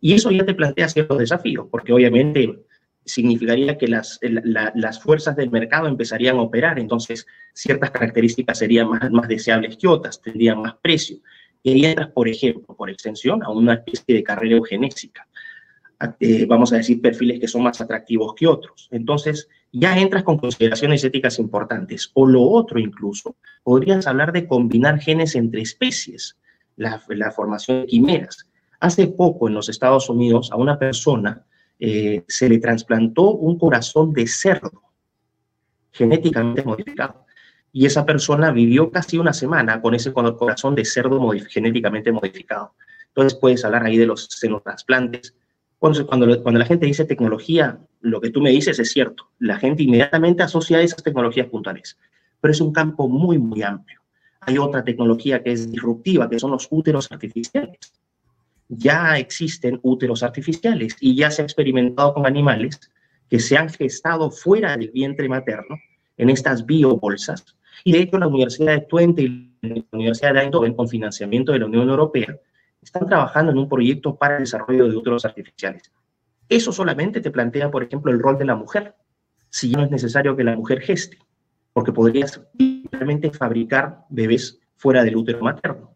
[0.00, 2.64] Y eso ya te plantea ciertos desafíos, porque obviamente
[3.04, 9.10] significaría que las, las fuerzas del mercado empezarían a operar, entonces ciertas características serían más,
[9.10, 11.18] más deseables que otras, tendrían más precio.
[11.62, 15.26] Y entras, por ejemplo, por extensión, a una especie de carrera eugenésica.
[16.18, 18.88] Eh, vamos a decir, perfiles que son más atractivos que otros.
[18.90, 22.10] Entonces, ya entras con consideraciones éticas importantes.
[22.14, 26.38] O lo otro incluso, podrías hablar de combinar genes entre especies,
[26.76, 26.98] la,
[27.30, 28.46] formación de quimeras.
[28.80, 31.44] Hace poco en los Estados Unidos a una persona
[31.78, 34.82] eh, se le trasplantó un corazón de cerdo
[35.92, 37.26] genéticamente modificado.
[37.72, 41.20] Y esa persona vivió casi una semana con ese corazón de cerdo
[41.50, 42.74] genéticamente modificado.
[43.08, 45.34] Entonces puedes hablar ahí de los xenotrasplantes,
[45.80, 49.30] cuando, cuando, cuando la gente dice tecnología, lo que tú me dices es cierto.
[49.38, 51.98] La gente inmediatamente asocia esas tecnologías puntuales.
[52.38, 53.98] Pero es un campo muy, muy amplio.
[54.40, 57.78] Hay otra tecnología que es disruptiva, que son los úteros artificiales.
[58.68, 62.78] Ya existen úteros artificiales y ya se ha experimentado con animales
[63.30, 65.78] que se han gestado fuera del vientre materno
[66.18, 67.56] en estas biobolsas.
[67.84, 71.60] Y de hecho, la Universidad de Twente y la Universidad de Eindhoven, con financiamiento de
[71.60, 72.36] la Unión Europea,
[72.82, 75.92] están trabajando en un proyecto para el desarrollo de úteros artificiales.
[76.48, 78.94] Eso solamente te plantea, por ejemplo, el rol de la mujer,
[79.48, 81.18] si no es necesario que la mujer geste,
[81.72, 82.40] porque podrías
[82.90, 85.94] realmente fabricar bebés fuera del útero materno.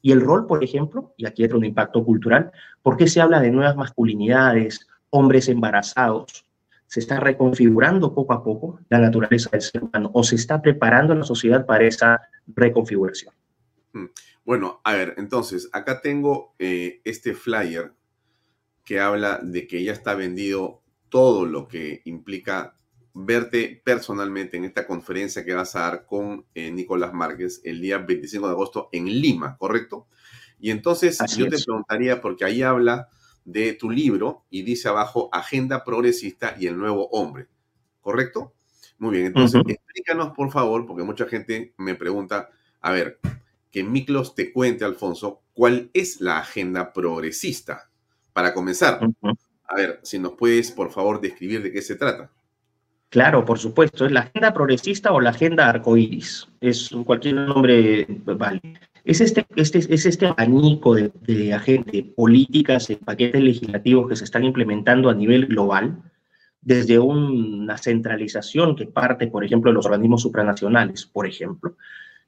[0.00, 2.50] Y el rol, por ejemplo, y aquí entra un impacto cultural,
[2.82, 6.44] ¿por qué se habla de nuevas masculinidades, hombres embarazados?
[6.86, 11.14] Se está reconfigurando poco a poco la naturaleza del ser humano o se está preparando
[11.14, 13.32] la sociedad para esa reconfiguración.
[13.92, 14.06] Hmm.
[14.44, 17.94] Bueno, a ver, entonces, acá tengo eh, este flyer
[18.84, 22.76] que habla de que ya está vendido todo lo que implica
[23.14, 27.98] verte personalmente en esta conferencia que vas a dar con eh, Nicolás Márquez el día
[27.98, 30.06] 25 de agosto en Lima, ¿correcto?
[30.58, 33.08] Y entonces yo te preguntaría, porque ahí habla
[33.44, 37.48] de tu libro y dice abajo Agenda Progresista y el Nuevo Hombre,
[38.00, 38.54] ¿correcto?
[38.98, 43.18] Muy bien, entonces explícanos por favor, porque mucha gente me pregunta, a ver,
[43.72, 47.88] que Miklos te cuente, Alfonso, cuál es la agenda progresista.
[48.32, 49.00] Para comenzar,
[49.66, 52.30] a ver, si nos puedes, por favor, describir de qué se trata.
[53.08, 56.48] Claro, por supuesto, es la agenda progresista o la agenda arcoíris.
[56.60, 58.60] Es cualquier nombre, vale.
[59.04, 64.44] Es este, este, es este abanico de, de, políticas, de paquetes legislativos que se están
[64.44, 66.02] implementando a nivel global,
[66.60, 71.76] desde una centralización que parte, por ejemplo, de los organismos supranacionales, por ejemplo,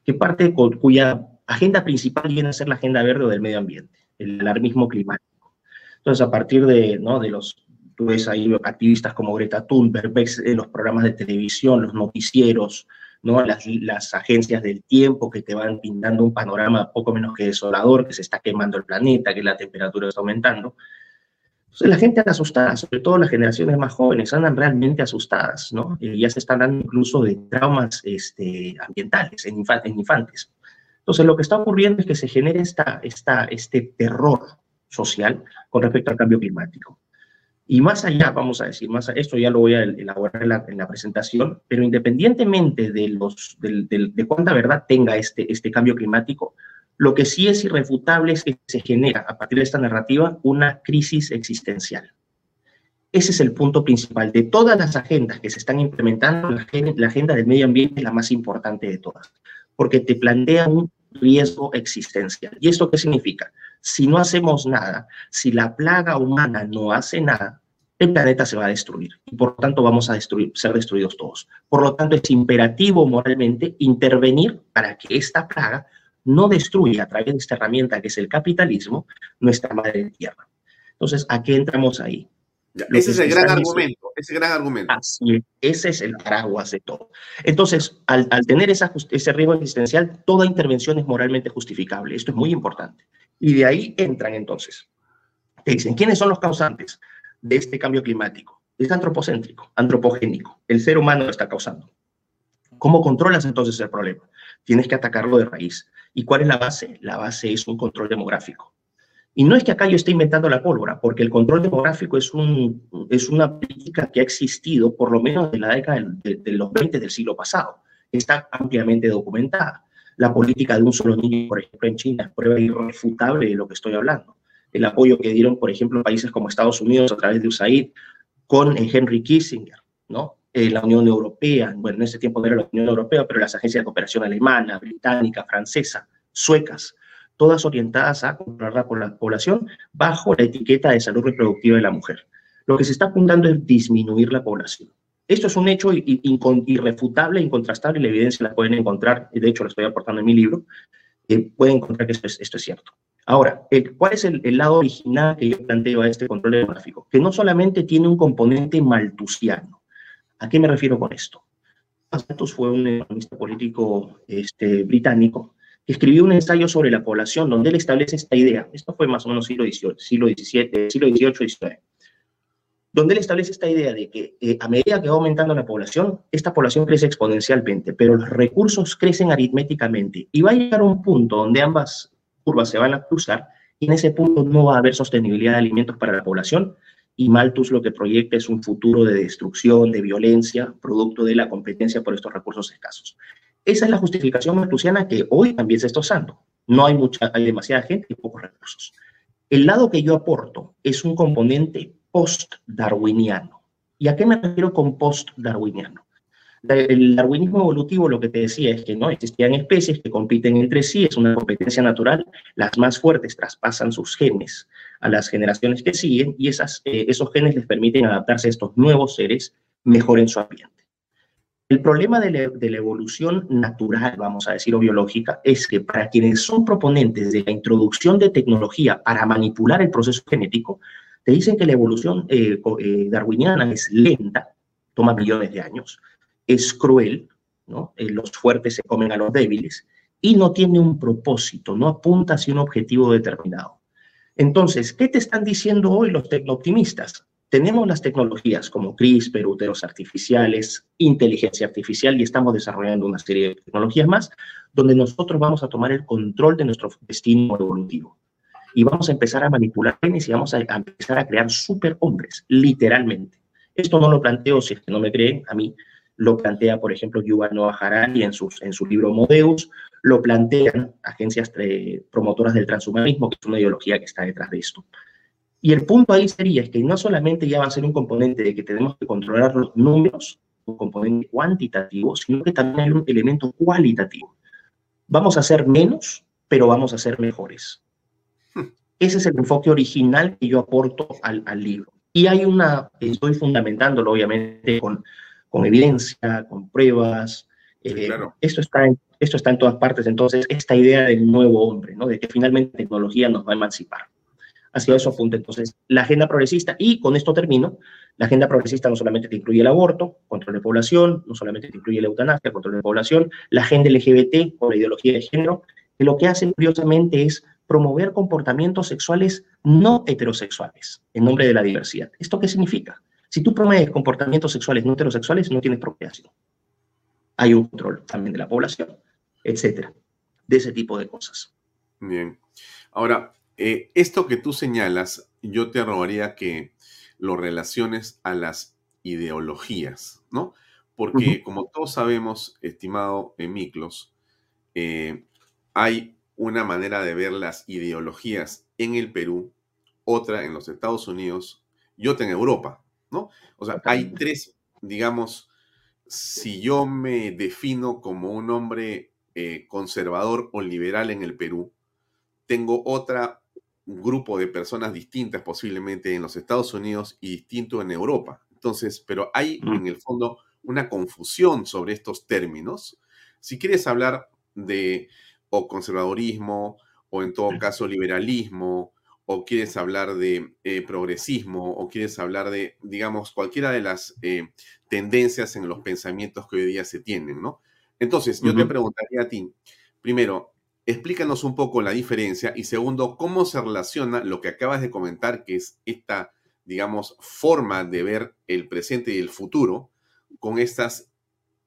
[0.04, 3.98] que parte cuya agenda principal viene a ser la agenda verde o del medio ambiente,
[4.18, 5.54] el alarmismo climático.
[5.98, 7.18] Entonces, a partir de, ¿no?
[7.18, 7.64] de los,
[7.96, 12.86] tú ves ahí activistas como Greta Thunberg, ves en los programas de televisión, los noticieros,
[13.22, 13.42] ¿no?
[13.42, 18.06] Las, las agencias del tiempo que te van pintando un panorama poco menos que desolador,
[18.06, 20.76] que se está quemando el planeta, que la temperatura está aumentando.
[21.64, 25.96] Entonces la gente anda asustada, sobre todo las generaciones más jóvenes, andan realmente asustadas, ¿no?
[26.00, 30.52] Y ya se están dando incluso de traumas este, ambientales en, en infantes.
[31.04, 34.40] Entonces lo que está ocurriendo es que se genera esta, este terror
[34.88, 36.98] social con respecto al cambio climático.
[37.66, 40.88] Y más allá, vamos a decir, más esto ya lo voy a elaborar en la,
[40.88, 46.54] presentación, pero independientemente de, los, de, cuánta verdad tenga este, este cambio climático,
[46.96, 50.80] lo que sí es irrefutable es que se genera a partir de esta narrativa una
[50.82, 52.14] crisis existencial.
[53.12, 54.32] Ese es el punto principal.
[54.32, 58.04] De todas las agendas que se están implementando, la, la agenda del medio ambiente es
[58.04, 59.32] la más importante de todas,
[59.76, 62.56] porque te plantea un riesgo existencial.
[62.60, 63.52] ¿Y esto qué significa?
[63.84, 67.60] si no hacemos nada, si la plaga humana no hace nada,
[67.98, 71.18] el planeta se va a destruir y por lo tanto vamos a destruir, ser destruidos
[71.18, 71.46] todos.
[71.68, 75.86] Por lo tanto, es imperativo moralmente intervenir para que esta plaga
[76.24, 79.06] no destruya a través de esta herramienta que es el capitalismo
[79.38, 80.48] nuestra madre tierra.
[80.92, 82.26] Entonces, ¿a qué entramos ahí?
[82.74, 84.92] ese es el gran argumento, ese gran argumento.
[84.92, 87.10] Así, ese es el paraguas de todo.
[87.42, 92.14] Entonces, al, tener ese riesgo existencial, toda intervención es moralmente justificable.
[92.14, 93.06] Esto es muy importante.
[93.38, 94.88] Y de ahí entran entonces.
[95.64, 97.00] Te dicen, ¿quiénes son los causantes
[97.40, 98.62] de este cambio climático?
[98.76, 100.60] Es antropocéntrico, antropogénico.
[100.68, 101.90] El ser humano lo está causando.
[102.78, 104.28] ¿Cómo controlas entonces el problema?
[104.64, 105.88] Tienes que atacarlo de raíz.
[106.12, 106.98] ¿Y cuál es la base?
[107.00, 108.73] La base es un control demográfico.
[109.34, 112.32] Y no es que acá yo esté inventando la pólvora, porque el control demográfico es,
[112.32, 116.52] un, es una política que ha existido por lo menos desde la década de, de
[116.52, 117.82] los 20 del siglo pasado.
[118.12, 119.84] Está ampliamente documentada.
[120.16, 123.66] La política de un solo niño, por ejemplo, en China, es prueba irrefutable de lo
[123.66, 124.36] que estoy hablando.
[124.72, 127.90] El apoyo que dieron, por ejemplo, países como Estados Unidos a través de USAID
[128.46, 129.78] con Henry Kissinger,
[130.08, 130.36] ¿no?
[130.52, 133.56] Eh, la Unión Europea, bueno, en ese tiempo no era la Unión Europea, pero las
[133.56, 136.94] agencias de cooperación alemana, británica, francesa, suecas,
[137.36, 142.26] todas orientadas a controlar la población bajo la etiqueta de salud reproductiva de la mujer.
[142.66, 144.90] Lo que se está apuntando es disminuir la población.
[145.26, 149.68] Esto es un hecho irrefutable, incontrastable, y la evidencia la pueden encontrar, de hecho lo
[149.68, 150.64] estoy aportando en mi libro,
[151.28, 152.92] eh, pueden encontrar que esto es, esto es cierto.
[153.26, 153.66] Ahora,
[153.96, 157.06] ¿cuál es el, lado original que yo planteo a este control demográfico?
[157.10, 159.80] Que no solamente tiene un componente maltusiano.
[160.38, 161.42] ¿A qué me refiero con esto?
[162.12, 165.53] Malthus fue un economista político este, británico
[165.86, 168.68] escribió un ensayo sobre la población donde él establece esta idea.
[168.72, 171.78] Esto fue más o menos siglo XVIII, siglo XVII, siglo XVIII, XIX
[172.94, 176.20] donde él establece esta idea de que eh, a medida que va aumentando la población,
[176.30, 181.38] esta población crece exponencialmente, pero los recursos crecen aritméticamente y va a llegar un punto
[181.38, 182.12] donde ambas
[182.44, 183.48] curvas se van a cruzar
[183.80, 186.76] y en ese punto no va a haber sostenibilidad de alimentos para la población
[187.16, 191.48] y Malthus lo que proyecta es un futuro de destrucción, de violencia, producto de la
[191.48, 193.16] competencia por estos recursos escasos.
[193.64, 196.38] Esa es la justificación malthusiana que hoy también se está usando.
[196.66, 198.92] No hay mucha, hay demasiada gente y pocos recursos.
[199.48, 203.62] El lado que yo aporto es un componente post-darwiniano.
[203.98, 206.04] ¿Y a qué me refiero con post-darwiniano?
[206.66, 210.82] El darwinismo evolutivo lo que te decía es que no existían especies que compiten entre
[210.82, 214.66] sí, es una competencia natural, las más fuertes traspasan sus genes
[215.00, 218.74] a las generaciones que siguen y esas, eh, esos genes les permiten adaptarse a estos
[218.76, 219.54] nuevos seres
[219.84, 220.73] mejor en su ambiente.
[221.66, 226.42] El problema de la, evolución natural, vamos a decir, o biológica, es que para quienes
[226.42, 230.80] son proponentes de la introducción de tecnología para manipular el proceso genético,
[231.24, 234.54] te dicen que la evolución eh, eh, darwiniana es lenta,
[234.92, 235.98] toma millones de años,
[236.46, 237.28] es cruel.
[237.96, 239.86] Eh, los fuertes se comen a los débiles
[240.20, 243.80] y no tiene un propósito, no apunta hacia un objetivo determinado.
[244.36, 247.24] Entonces, ¿qué te están diciendo hoy los tecnooptimistas?
[247.54, 253.54] Tenemos las tecnologías como CRISPR, úteros artificiales, inteligencia artificial y estamos desarrollando una serie de
[253.54, 254.28] tecnologías más
[254.72, 258.18] donde nosotros vamos a tomar el control de nuestro destino evolutivo
[258.74, 263.38] y vamos a empezar a manipular genes y vamos a, empezar a crear superhombres, literalmente.
[263.76, 265.76] Esto no lo planteo, si es que no me creen, a mí
[266.16, 269.70] lo plantea, por ejemplo, Yuval Noah Harari en, sus, en su libro Modeus,
[270.02, 271.52] lo plantean agencias
[272.10, 274.84] promotoras del transhumanismo, que es una ideología que está detrás de esto.
[275.64, 278.42] Y el punto ahí sería es que no solamente ya va a ser un componente
[278.42, 283.02] de que tenemos que controlar los números, un componente cuantitativo, sino que también hay un
[283.06, 284.36] elemento cualitativo.
[285.06, 287.82] Vamos a ser menos, pero vamos a ser mejores.
[288.98, 291.94] Ese es el enfoque original que yo aporto al, al libro.
[292.12, 295.02] Y hay una, estoy fundamentándolo obviamente con,
[295.48, 297.48] con evidencia, con pruebas.
[297.82, 298.10] Eh,
[298.42, 300.06] esto, está en, esto está en todas partes.
[300.06, 302.06] Entonces, esta idea del nuevo hombre, ¿no?
[302.06, 304.02] de que finalmente la tecnología nos va a emancipar.
[304.74, 306.74] Hacia eso apunta entonces la agenda progresista.
[306.78, 307.78] Y con esto termino.
[308.16, 311.78] La agenda progresista no solamente te incluye el aborto, control de población, no solamente te
[311.78, 315.62] incluye la eutanasia, control de población, la agenda LGBT o la ideología de género,
[315.98, 321.62] que lo que hace curiosamente es promover comportamientos sexuales no heterosexuales en nombre de la
[321.62, 322.10] diversidad.
[322.18, 323.02] ¿Esto qué significa?
[323.28, 326.30] Si tú promueves comportamientos sexuales no heterosexuales, no tienes procreación.
[327.36, 328.96] Hay un control también de la población,
[329.42, 329.92] etcétera,
[330.46, 331.52] de ese tipo de cosas.
[331.98, 332.38] Bien.
[332.92, 336.72] Ahora, eh, esto que tú señalas, yo te rogaría que
[337.18, 340.54] lo relaciones a las ideologías, ¿no?
[340.96, 344.14] Porque como todos sabemos, estimado Miklos,
[344.74, 345.24] eh,
[345.72, 349.52] hay una manera de ver las ideologías en el Perú,
[350.04, 351.64] otra en los Estados Unidos
[351.96, 353.30] y otra en Europa, ¿no?
[353.56, 355.48] O sea, hay tres, digamos,
[356.06, 361.72] si yo me defino como un hombre eh, conservador o liberal en el Perú,
[362.46, 363.42] tengo otra
[363.86, 368.40] grupo de personas distintas posiblemente en los Estados Unidos y distinto en Europa.
[368.52, 369.74] Entonces, pero hay mm.
[369.74, 372.98] en el fondo una confusión sobre estos términos.
[373.40, 375.08] Si quieres hablar de
[375.50, 376.78] o conservadorismo
[377.10, 378.92] o en todo caso liberalismo
[379.26, 384.48] o quieres hablar de eh, progresismo o quieres hablar de, digamos, cualquiera de las eh,
[384.88, 387.60] tendencias en los pensamientos que hoy día se tienen, ¿no?
[387.98, 389.50] Entonces, yo te preguntaría a ti,
[390.00, 390.53] primero,
[390.86, 395.44] explícanos un poco la diferencia y segundo, cómo se relaciona lo que acabas de comentar,
[395.44, 396.32] que es esta,
[396.64, 399.90] digamos, forma de ver el presente y el futuro,
[400.38, 401.10] con estas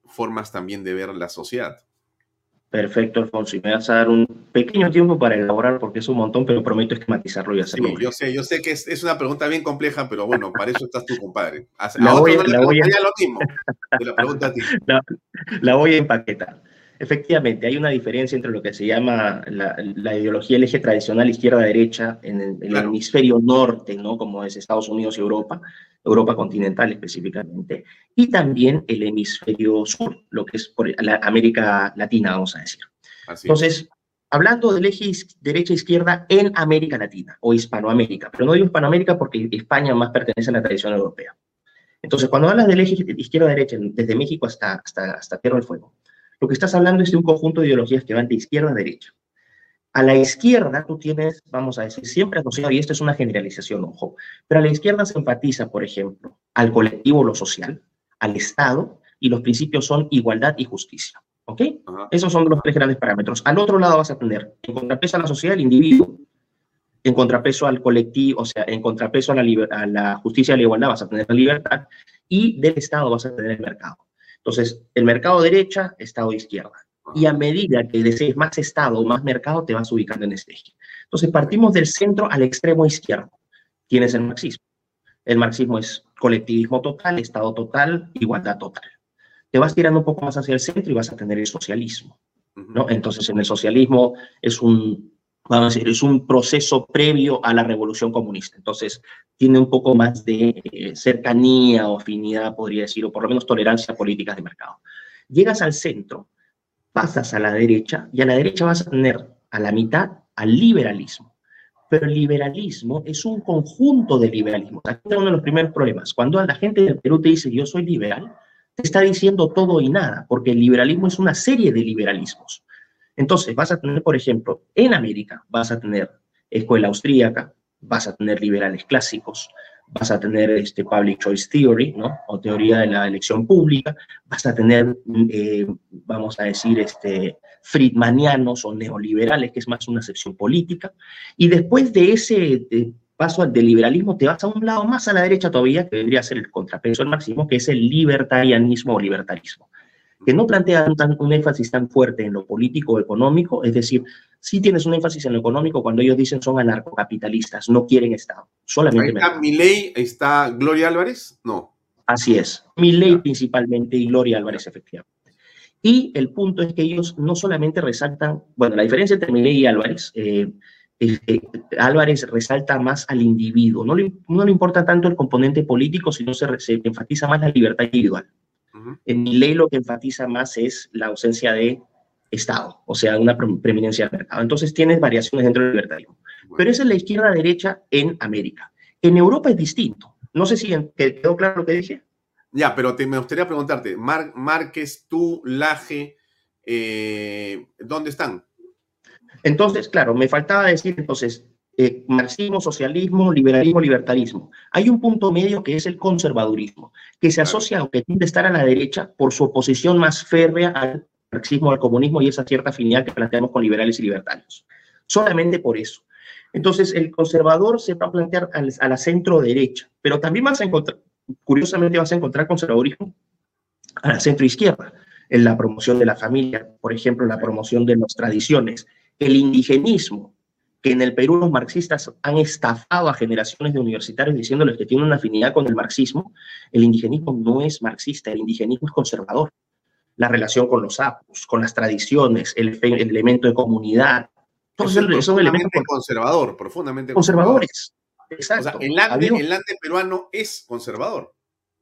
[0.05, 1.79] formas también de ver la sociedad.
[2.69, 3.55] Perfecto, Alfonso.
[3.55, 6.61] Y me vas a dar un pequeño tiempo para elaborar porque es un montón, pero
[6.61, 7.89] prometo esquematizarlo y hacerlo.
[7.89, 10.85] Sí, yo sé, yo sé que es, una pregunta bien compleja, pero bueno, para eso
[10.85, 11.67] estás tú, compadre.
[11.99, 12.69] la voy, a, lo
[13.17, 13.39] mismo.
[14.85, 15.01] la
[15.61, 16.61] la voy a empaquetar.
[16.99, 22.19] Efectivamente, hay una diferencia entre lo que se llama la, ideología el eje tradicional izquierda-derecha
[22.23, 24.17] en, el, hemisferio norte, ¿no?
[24.17, 25.61] como es Estados Unidos y Europa,
[26.03, 27.83] Europa continental específicamente,
[28.15, 32.81] y también el hemisferio sur, lo que es por la América Latina, vamos a decir.
[33.43, 33.87] Entonces,
[34.29, 39.93] hablando del eje derecha-izquierda en América Latina o Hispanoamérica, pero no digo Hispanoamérica porque España
[39.93, 41.35] más pertenece a la tradición europea.
[42.01, 45.93] Entonces, cuando hablas del eje izquierda-derecha, desde México hasta, hasta, hasta Tierra del Fuego,
[46.39, 48.73] lo que estás hablando es de un conjunto de ideologías que van de izquierda a
[48.73, 49.13] derecha.
[49.93, 53.83] A la izquierda tú tienes, vamos a decir, siempre asociado, y esto es una generalización,
[53.83, 54.15] ojo,
[54.47, 57.81] pero a la izquierda se enfatiza, por ejemplo, al colectivo, lo social,
[58.19, 61.19] al Estado, y los principios son igualdad y justicia.
[61.45, 61.61] ¿Ok?
[62.11, 63.41] Esos son los tres grandes parámetros.
[63.45, 66.19] Al otro lado vas a tener, en contrapeso a la sociedad, el individuo,
[67.03, 70.63] en contrapeso al colectivo, o sea, en contrapeso a la, a la justicia y la
[70.63, 71.87] igualdad vas a tener la libertad,
[72.27, 73.97] y del Estado vas a tener el mercado.
[74.37, 76.85] Entonces, el mercado derecha, Estado izquierda.
[77.15, 80.53] Y a medida que desees más Estado o más mercado, te vas ubicando en este
[80.53, 80.73] eje.
[81.05, 83.31] Entonces, partimos del centro al extremo izquierdo.
[83.87, 84.65] ¿Quién es el marxismo?
[85.23, 88.89] El marxismo es colectivismo total, Estado total, igualdad total.
[89.49, 92.19] Te vas tirando un poco más hacia el centro y vas a tener el socialismo.
[92.55, 92.89] ¿no?
[92.89, 95.16] Entonces, en el socialismo es un
[95.49, 98.57] vamos a decir, es un proceso previo a la revolución comunista.
[98.57, 99.01] Entonces,
[99.37, 103.45] tiene un poco más de eh, cercanía o afinidad, podría decir, o por lo menos
[103.45, 104.79] tolerancia a políticas de mercado.
[105.29, 106.27] Llegas al centro,
[106.91, 110.57] pasas a la derecha, y a la derecha vas a tener a la mitad al
[110.57, 111.35] liberalismo.
[111.89, 114.81] Pero el liberalismo es un conjunto de liberalismo.
[114.83, 116.13] Aquí es uno de los primeros problemas.
[116.13, 118.35] Cuando la gente del Perú te dice yo soy liberal,
[118.75, 122.63] te está diciendo todo y nada, porque el liberalismo es una serie de liberalismos.
[123.17, 126.09] Entonces, vas a tener, por ejemplo, en América, vas a tener
[126.49, 129.49] escuela austríaca, vas a tener liberales clásicos,
[129.87, 132.19] vas a tener este public choice theory, ¿no?
[132.27, 133.95] O teoría de la elección pública,
[134.25, 134.97] vas a tener,
[135.29, 140.93] eh, vamos a decir, este, friedmanianos o neoliberales, que es más una sección política,
[141.35, 142.67] y después de ese
[143.15, 146.21] paso al liberalismo te vas a un lado más a la derecha todavía, que debería
[146.21, 149.69] ser el contrapeso del que es el libertarianismo o libertarismo
[150.25, 150.87] que no plantea
[151.19, 154.03] un, énfasis tan fuerte en lo político o económico, es decir,
[154.39, 158.47] sí tienes un énfasis en lo económico cuando ellos dicen son anarcocapitalistas, no quieren Estado,
[158.65, 159.19] solamente...
[159.19, 161.39] ¿Está Milei, está Gloria Álvarez?
[161.43, 161.75] No.
[162.05, 165.11] Así es, Milei principalmente y Gloria Álvarez efectivamente.
[165.81, 169.65] Y el punto es que ellos no solamente resaltan, bueno, la diferencia entre Milei y
[169.67, 170.51] Álvarez, eh,
[170.99, 171.41] es que
[171.77, 176.33] Álvarez resalta más al individuo, no le, no le importa tanto el componente político, sino
[176.33, 178.25] se, se enfatiza más la libertad individual.
[179.05, 181.81] En mi ley lo que enfatiza más es la ausencia de
[182.29, 184.41] Estado, o sea, una preeminencia del mercado.
[184.41, 186.17] Entonces tienes variaciones dentro del libertarismo.
[186.55, 188.71] Pero esa es la izquierda-derecha en América.
[189.01, 190.15] En Europa es distinto.
[190.33, 192.03] No sé si quedó claro lo que dije.
[192.51, 196.17] Ya, pero te, me gustaría preguntarte, Márquez, tú, Laje,
[196.65, 198.45] eh, ¿dónde están?
[199.43, 201.45] Entonces, claro, me faltaba decir, entonces,
[201.79, 204.51] eh, marxismo, socialismo, liberalismo, libertarismo.
[204.71, 208.27] Hay un punto medio que es el conservadurismo, que se asocia o que tiende a
[208.27, 212.43] estar a la derecha por su oposición más férrea al marxismo, al comunismo y esa
[212.45, 214.65] cierta afinidad que planteamos con liberales y libertarios.
[215.05, 216.01] Solamente por eso.
[216.51, 220.63] Entonces, el conservador se va a plantear a la centro derecha, pero también vas a
[220.63, 220.97] encontrar,
[221.43, 223.13] curiosamente vas a encontrar conservadurismo
[224.01, 224.93] a la centro izquierda,
[225.29, 228.87] en la promoción de la familia, por ejemplo, la promoción de las tradiciones,
[229.19, 230.33] el indigenismo,
[230.87, 235.05] que en el Perú los marxistas han estafado a generaciones de universitarios diciéndoles que tienen
[235.07, 236.33] una afinidad con el marxismo,
[236.71, 239.51] el indigenismo no es marxista, el indigenismo es conservador.
[240.15, 244.29] La relación con los apus, con las tradiciones, el, elemento de comunidad,
[244.75, 247.93] todos son, son elementos conservador, profundamente conservadores.
[248.29, 248.77] Exacto.
[248.77, 251.33] O sea, el ande, el ande peruano es conservador.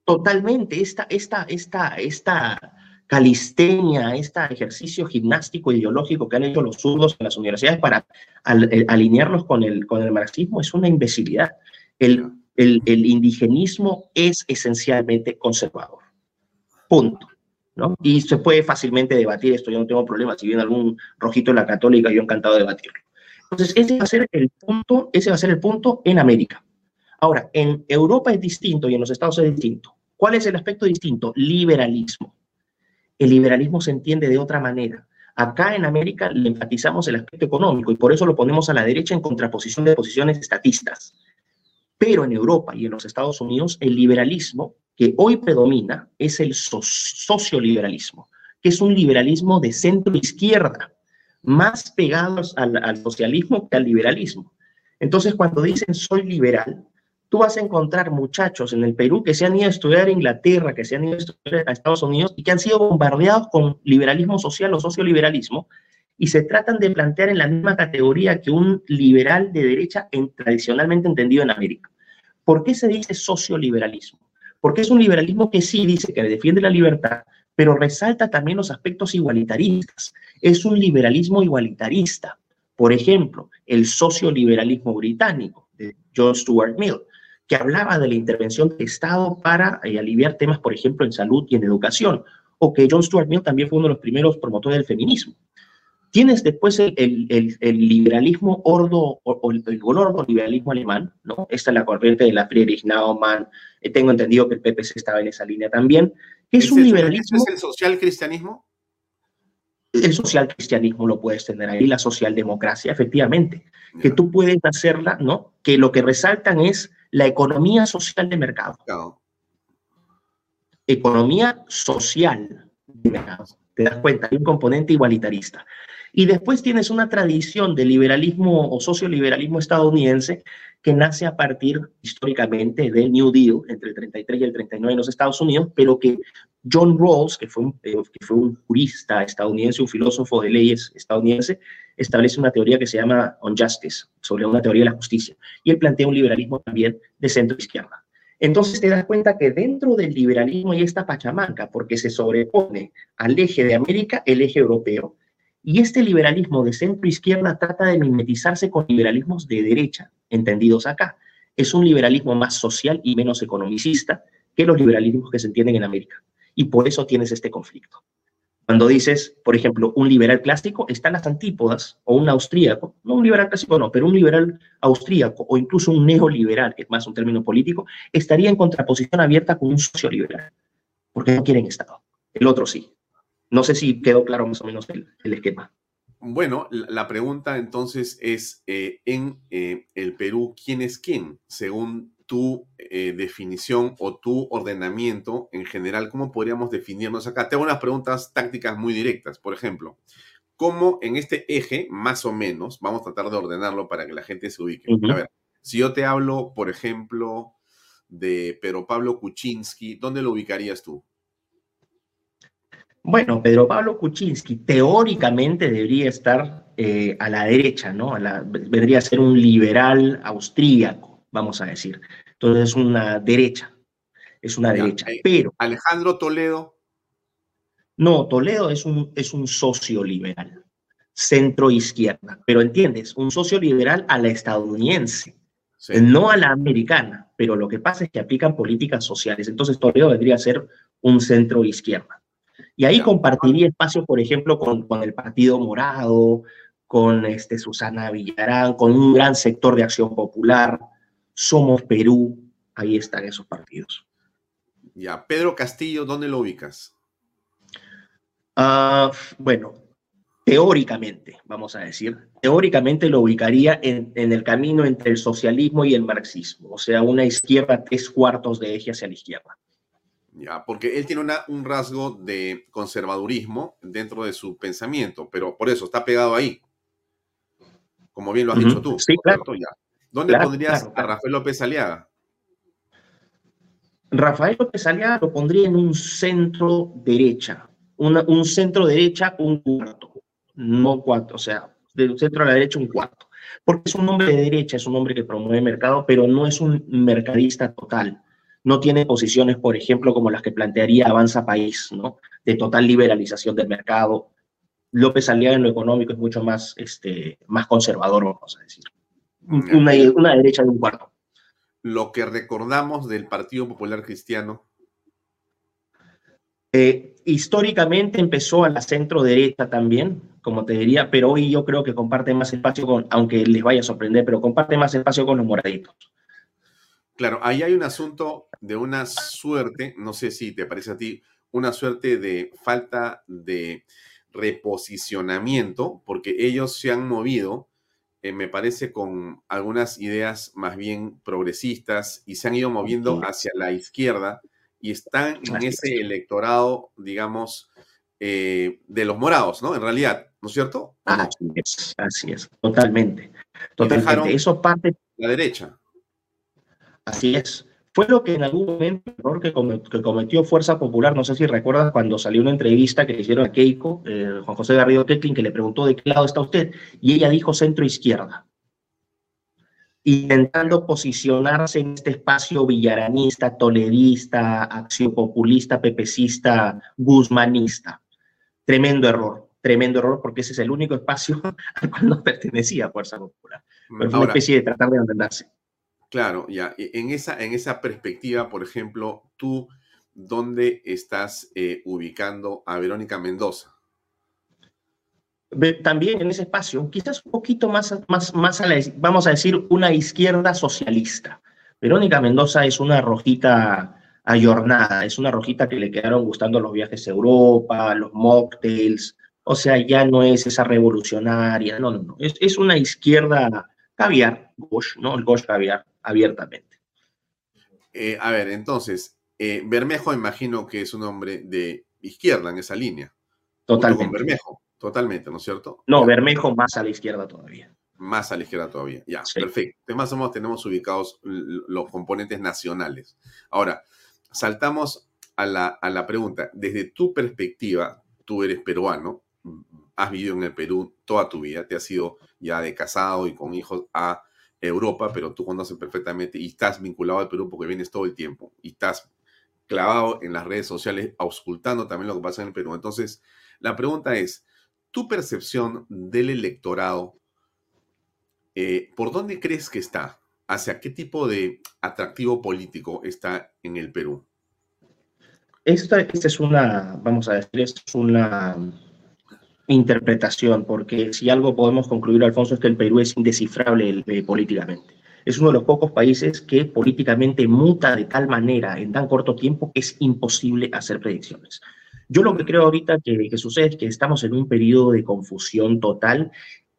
[0.04, 0.82] Totalmente.
[0.82, 2.60] Esta, esta, esta, esta
[3.08, 8.06] calistenia, este ejercicio gimnástico ideológico que han hecho los zurdos en las universidades para
[8.46, 11.52] eh, alinearlos con el, con el marxismo es una imbecilidad.
[12.00, 16.00] El, el, el, indigenismo es esencialmente conservador.
[16.90, 17.28] Punto.
[17.76, 17.96] ¿no?
[18.02, 20.38] Y se puede fácilmente debatir esto, yo no tengo problema.
[20.38, 23.00] Si viene algún rojito en la católica, yo encantado de debatirlo.
[23.52, 26.64] Entonces, ese va a ser el punto, ese va a ser el punto en América.
[27.20, 29.96] Ahora, en Europa es distinto y en los Estados es distinto.
[30.18, 31.34] ¿Cuál es el aspecto distinto?
[31.36, 32.35] Liberalismo
[33.18, 35.08] el liberalismo se entiende de otra manera.
[35.36, 38.86] Acá en América le enfatizamos el aspecto económico y por eso lo ponemos a la
[38.86, 41.14] derecha en contraposición de posiciones estatistas.
[41.98, 46.54] Pero en Europa y en los Estados Unidos, el liberalismo que hoy predomina es el
[46.54, 48.30] socioliberalismo,
[48.62, 50.94] que es un liberalismo de centro-izquierda,
[51.42, 54.54] más pegados al socialismo que al liberalismo.
[55.00, 56.86] Entonces, cuando dicen soy liberal,
[57.30, 60.12] tú vas a encontrar muchachos en el Perú que se han ido a estudiar a
[60.12, 63.48] Inglaterra, que se han ido a estudiar a Estados Unidos y que han sido bombardeados
[63.52, 65.68] con liberalismo social o socioliberalismo
[66.18, 70.32] y se tratan de plantear en la misma categoría que un liberal de derecha en,
[70.34, 71.92] tradicionalmente entendido en América.
[72.44, 74.20] ¿Por qué se dice socioliberalismo?
[74.62, 77.24] Porque es un liberalismo que sí dice que defiende la libertad,
[77.56, 80.14] pero resalta también los aspectos igualitaristas.
[80.42, 82.38] Es un liberalismo igualitarista.
[82.76, 87.02] Por ejemplo, el socioliberalismo británico de John Stuart Mill
[87.48, 91.46] que hablaba de la intervención del Estado para eh, aliviar temas, por ejemplo, en salud
[91.50, 92.24] y en educación,
[92.58, 95.36] o que John Stuart Mill también fue uno de los primeros promotores del feminismo.
[96.12, 101.46] Tienes después el, el, el, liberalismo ordo, o, el, gordo liberalismo alemán, ¿no?
[101.50, 103.50] Esta es la corriente de la Friedrich Naumann,
[103.82, 106.14] eh, tengo entendido que el PPC estaba en esa línea también,
[106.50, 107.38] es, un liberalismo...
[107.38, 108.66] ¿Es el social cristianismo?
[109.92, 113.66] El social cristianismo lo puedes tener ahí, la socialdemocracia, efectivamente,
[114.02, 115.54] que tú puedes hacerla, ¿no?
[115.64, 119.22] Que lo que resaltan es la economía social de mercado.
[120.86, 123.46] Economía social de mercado.
[123.74, 125.66] Te das cuenta, hay un componente igualitarista.
[126.12, 130.44] Y después tienes una tradición de liberalismo o socioliberalismo estadounidense
[130.86, 134.98] que nace a partir históricamente del New Deal entre el 33 y el 39 en
[134.98, 136.20] los Estados Unidos, pero que
[136.72, 140.92] John Rawls, que fue un, eh, que fue un jurista estadounidense, un filósofo de leyes
[140.94, 141.60] estadounidense,
[141.98, 145.36] establece una teoría que se llama On Justice, sobre una teoría de la justicia.
[145.64, 148.06] Y él plantea un liberalismo también de centro-izquierda.
[148.40, 153.40] Entonces te das cuenta que dentro del liberalismo hay esta pachamanca, porque se sobrepone al
[153.40, 155.16] eje de América el eje europeo.
[155.68, 161.18] Y este liberalismo de centro-izquierda trata de mimetizarse con liberalismos de derecha, entendidos acá.
[161.56, 164.24] Es un liberalismo más social y menos economicista
[164.56, 166.22] que los liberalismos que se entienden en América.
[166.54, 168.04] Y por eso tienes este conflicto.
[168.68, 173.24] Cuando dices, por ejemplo, un liberal clásico, están las antípodas, o un austríaco, no un
[173.24, 177.16] liberal clásico, no, pero un liberal austríaco, o incluso un neoliberal, que es más un
[177.16, 180.52] término político, estaría en contraposición abierta con un socioliberal,
[181.12, 182.04] porque no quieren Estado.
[182.36, 182.95] El otro sí.
[183.50, 185.72] No sé si quedó claro más o menos el, esquema.
[186.20, 191.40] Bueno, la pregunta entonces es, eh, en eh, el Perú, ¿quién es quién?
[191.48, 197.50] Según tu eh, definición o tu ordenamiento en general, ¿cómo podríamos definirnos acá?
[197.50, 199.38] Tengo unas preguntas tácticas muy directas.
[199.38, 200.00] Por ejemplo,
[200.56, 204.24] ¿cómo en este eje, más o menos, vamos a tratar de ordenarlo para que la
[204.24, 204.92] gente se ubique?
[205.12, 205.30] A ver,
[205.62, 207.54] si yo te hablo, por ejemplo,
[208.08, 211.04] de Pedro Pablo Kuczynski, ¿dónde lo ubicarías tú?
[213.06, 218.16] Bueno, Pedro Pablo Kuczynski teóricamente debería estar eh, a la derecha, ¿no?
[218.46, 222.02] vendría a ser un liberal austríaco vamos a decir.
[222.32, 223.72] Entonces es una derecha,
[224.42, 225.06] es una derecha.
[225.12, 226.80] Eh, Pero Alejandro Toledo.
[227.98, 230.64] No, Toledo es un, es un socio liberal,
[231.14, 232.40] centro izquierda.
[232.48, 235.38] Pero entiendes, un socio liberal a la estadounidense,
[236.02, 237.32] no a la americana.
[237.38, 239.48] Pero lo que pasa es que aplican políticas sociales.
[239.48, 240.68] Entonces Toledo vendría a ser
[241.02, 242.22] un centro izquierda.
[242.76, 246.44] Y ahí compartiría espacio, por ejemplo, con, con el Partido Morado,
[246.88, 250.80] con este, Susana Villarán, con un gran sector de acción popular,
[251.34, 252.38] Somos Perú,
[252.76, 254.06] ahí están esos partidos.
[254.94, 256.96] Ya, Pedro Castillo, ¿dónde lo ubicas?
[258.58, 259.74] Uh, bueno,
[260.46, 265.96] teóricamente, vamos a decir, teóricamente lo ubicaría en, en, el camino entre el socialismo y
[265.96, 269.58] el marxismo, o sea, una izquierda tres cuartos de eje hacia la izquierda.
[270.38, 275.70] Ya, porque él tiene una, un rasgo de conservadurismo dentro de su pensamiento, pero por
[275.70, 276.62] eso está pegado ahí.
[278.12, 278.68] Como bien lo has uh -huh.
[278.68, 279.00] dicho tú.
[279.00, 279.44] Sí, claro.
[279.54, 279.68] Ya.
[280.12, 281.10] ¿Dónde claro, pondrías claro, claro.
[281.10, 282.10] a Rafael López Aliaga?
[284.12, 290.14] Rafael López Aliaga lo pondría en un centro derecha, una, un centro derecha, un cuarto,
[290.56, 293.28] no cuatro, o sea, del centro a la derecha un cuarto,
[293.64, 296.62] porque es un hombre de derecha, es un hombre que promueve mercado, pero no es
[296.62, 298.22] un mercadista total,
[298.66, 302.18] no tiene posiciones, por ejemplo, como las que plantearía Avanza País, ¿no?
[302.44, 304.32] De total liberalización del mercado.
[304.92, 308.84] López Aliaga en lo económico es mucho más, este, más conservador, vamos a decir.
[309.48, 311.12] Una, una derecha de un cuarto
[311.86, 314.66] lo que recordamos del Partido Popular Cristiano?
[316.72, 321.84] Eh, históricamente empezó a la centro derecha también, como te diría, pero hoy yo creo
[321.84, 325.38] que comparte más espacio con, aunque les vaya a sorprender, pero comparte más espacio con
[325.38, 325.94] los moraditos.
[327.16, 331.22] Claro, ahí hay un asunto de una suerte, no sé si te parece a ti,
[331.52, 333.86] una suerte de falta de
[334.32, 337.70] reposicionamiento, porque ellos se han movido
[338.26, 343.52] eh, me parece, con algunas ideas más bien progresistas y se han ido moviendo hacia
[343.54, 344.42] la izquierda
[344.80, 347.70] y están en ese electorado, digamos,
[348.20, 349.76] eh, de los morados, ¿no?
[349.76, 350.98] En realidad, ¿no es cierto?
[351.06, 353.32] Así es, así es, totalmente.
[353.76, 354.34] Totalmente.
[354.34, 354.96] Eso parte.
[355.18, 355.78] La derecha.
[357.06, 357.68] Así es.
[357.96, 361.46] Fue lo que en algún momento el error que, cometió Fuerza Popular, no sé si
[361.46, 365.34] recuerdas cuando salió una entrevista que le hicieron a Keiko, eh, Juan José Garrido Keklin,
[365.34, 368.48] que le preguntó de qué lado está usted, y ella dijo centro izquierda,
[370.04, 378.02] intentando posicionarse en este espacio villaranista, toledista, acción populista, pepecista, guzmanista.
[378.66, 381.42] Tremendo error, tremendo error, porque ese es el único espacio
[381.76, 383.64] al cual no pertenecía Fuerza Popular.
[383.88, 385.55] Pero fue una especie de tratar de entenderse.
[386.16, 386.74] Claro, ya.
[386.78, 389.68] En esa, en esa perspectiva, por ejemplo, tú,
[390.14, 393.76] ¿dónde estás eh, ubicando a Verónica Mendoza?
[395.84, 399.92] También en ese espacio, quizás un poquito más, más, a la, vamos a decir, una
[399.92, 401.42] izquierda socialista.
[401.82, 407.10] Verónica Mendoza es una rojita ayornada, es una rojita que le quedaron gustando los viajes
[407.10, 412.36] a Europa, los mocktails, o sea, ya no es esa revolucionaria, no, no, no, es,
[412.40, 415.16] es una izquierda caviar, Gosh, ¿no?
[415.16, 416.80] El Gosh caviar, abiertamente.
[417.92, 422.76] Eh, a ver, entonces, eh, Bermejo imagino que es un hombre de izquierda en esa
[422.76, 423.14] línea.
[423.66, 424.06] Totalmente.
[424.06, 425.84] Con Bermejo, totalmente, ¿no es cierto?
[425.88, 426.08] No, ya.
[426.08, 427.74] Bermejo más a la izquierda todavía.
[427.96, 429.40] Más a la izquierda todavía, ya, sí.
[429.40, 429.96] perfecto.
[429.96, 433.18] Más o menos tenemos ubicados los componentes nacionales.
[433.50, 433.84] Ahora,
[434.32, 436.50] saltamos a la, a la pregunta.
[436.54, 439.24] Desde tu perspectiva, tú eres peruano,
[439.96, 443.36] has vivido en el Perú toda tu vida, te has ido ya de casado y
[443.36, 444.24] con hijos a
[444.68, 448.54] Europa, pero tú conoces perfectamente y estás vinculado al Perú porque vienes todo el tiempo
[448.62, 449.10] y estás
[449.68, 452.74] clavado en las redes sociales, auscultando también lo que pasa en el Perú.
[452.76, 453.22] Entonces,
[453.60, 454.46] la pregunta es,
[454.92, 457.18] tu percepción del electorado,
[458.54, 460.22] eh, ¿por dónde crees que está?
[460.48, 464.26] ¿Hacia qué tipo de atractivo político está en el Perú?
[465.66, 468.56] Esta, esta es una, vamos a decir, esta es una
[469.68, 474.94] interpretación, porque si algo podemos concluir, Alfonso, es que el Perú es indescifrable eh, políticamente.
[475.26, 479.36] Es uno de los pocos países que políticamente muta de tal manera en tan corto
[479.36, 481.62] tiempo que es imposible hacer predicciones.
[482.08, 485.04] Yo lo que creo ahorita que, que sucede es que estamos en un periodo de
[485.04, 486.32] confusión total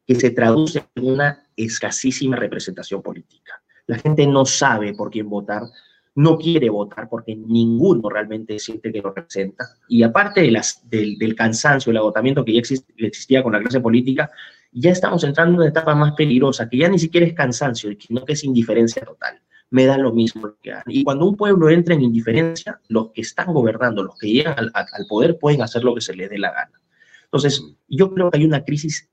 [0.05, 3.61] que se traduce en una escasísima representación política.
[3.87, 5.63] La gente no sabe por quién votar,
[6.17, 9.65] no quiere votar porque ninguno realmente siente que lo representa.
[9.87, 14.31] Y aparte del, cansancio, el agotamiento que ya exist, existía con la clase política,
[14.71, 18.25] ya estamos entrando en una etapa más peligrosa, que ya ni siquiera es cansancio, sino
[18.25, 19.39] que es indiferencia total.
[19.69, 20.85] Me da lo mismo que hagan.
[20.87, 24.71] Y cuando un pueblo entra en indiferencia, los que están gobernando, los que llegan al,
[24.73, 26.81] al poder, pueden hacer lo que se les dé la gana.
[27.25, 29.07] Entonces, yo creo que hay una crisis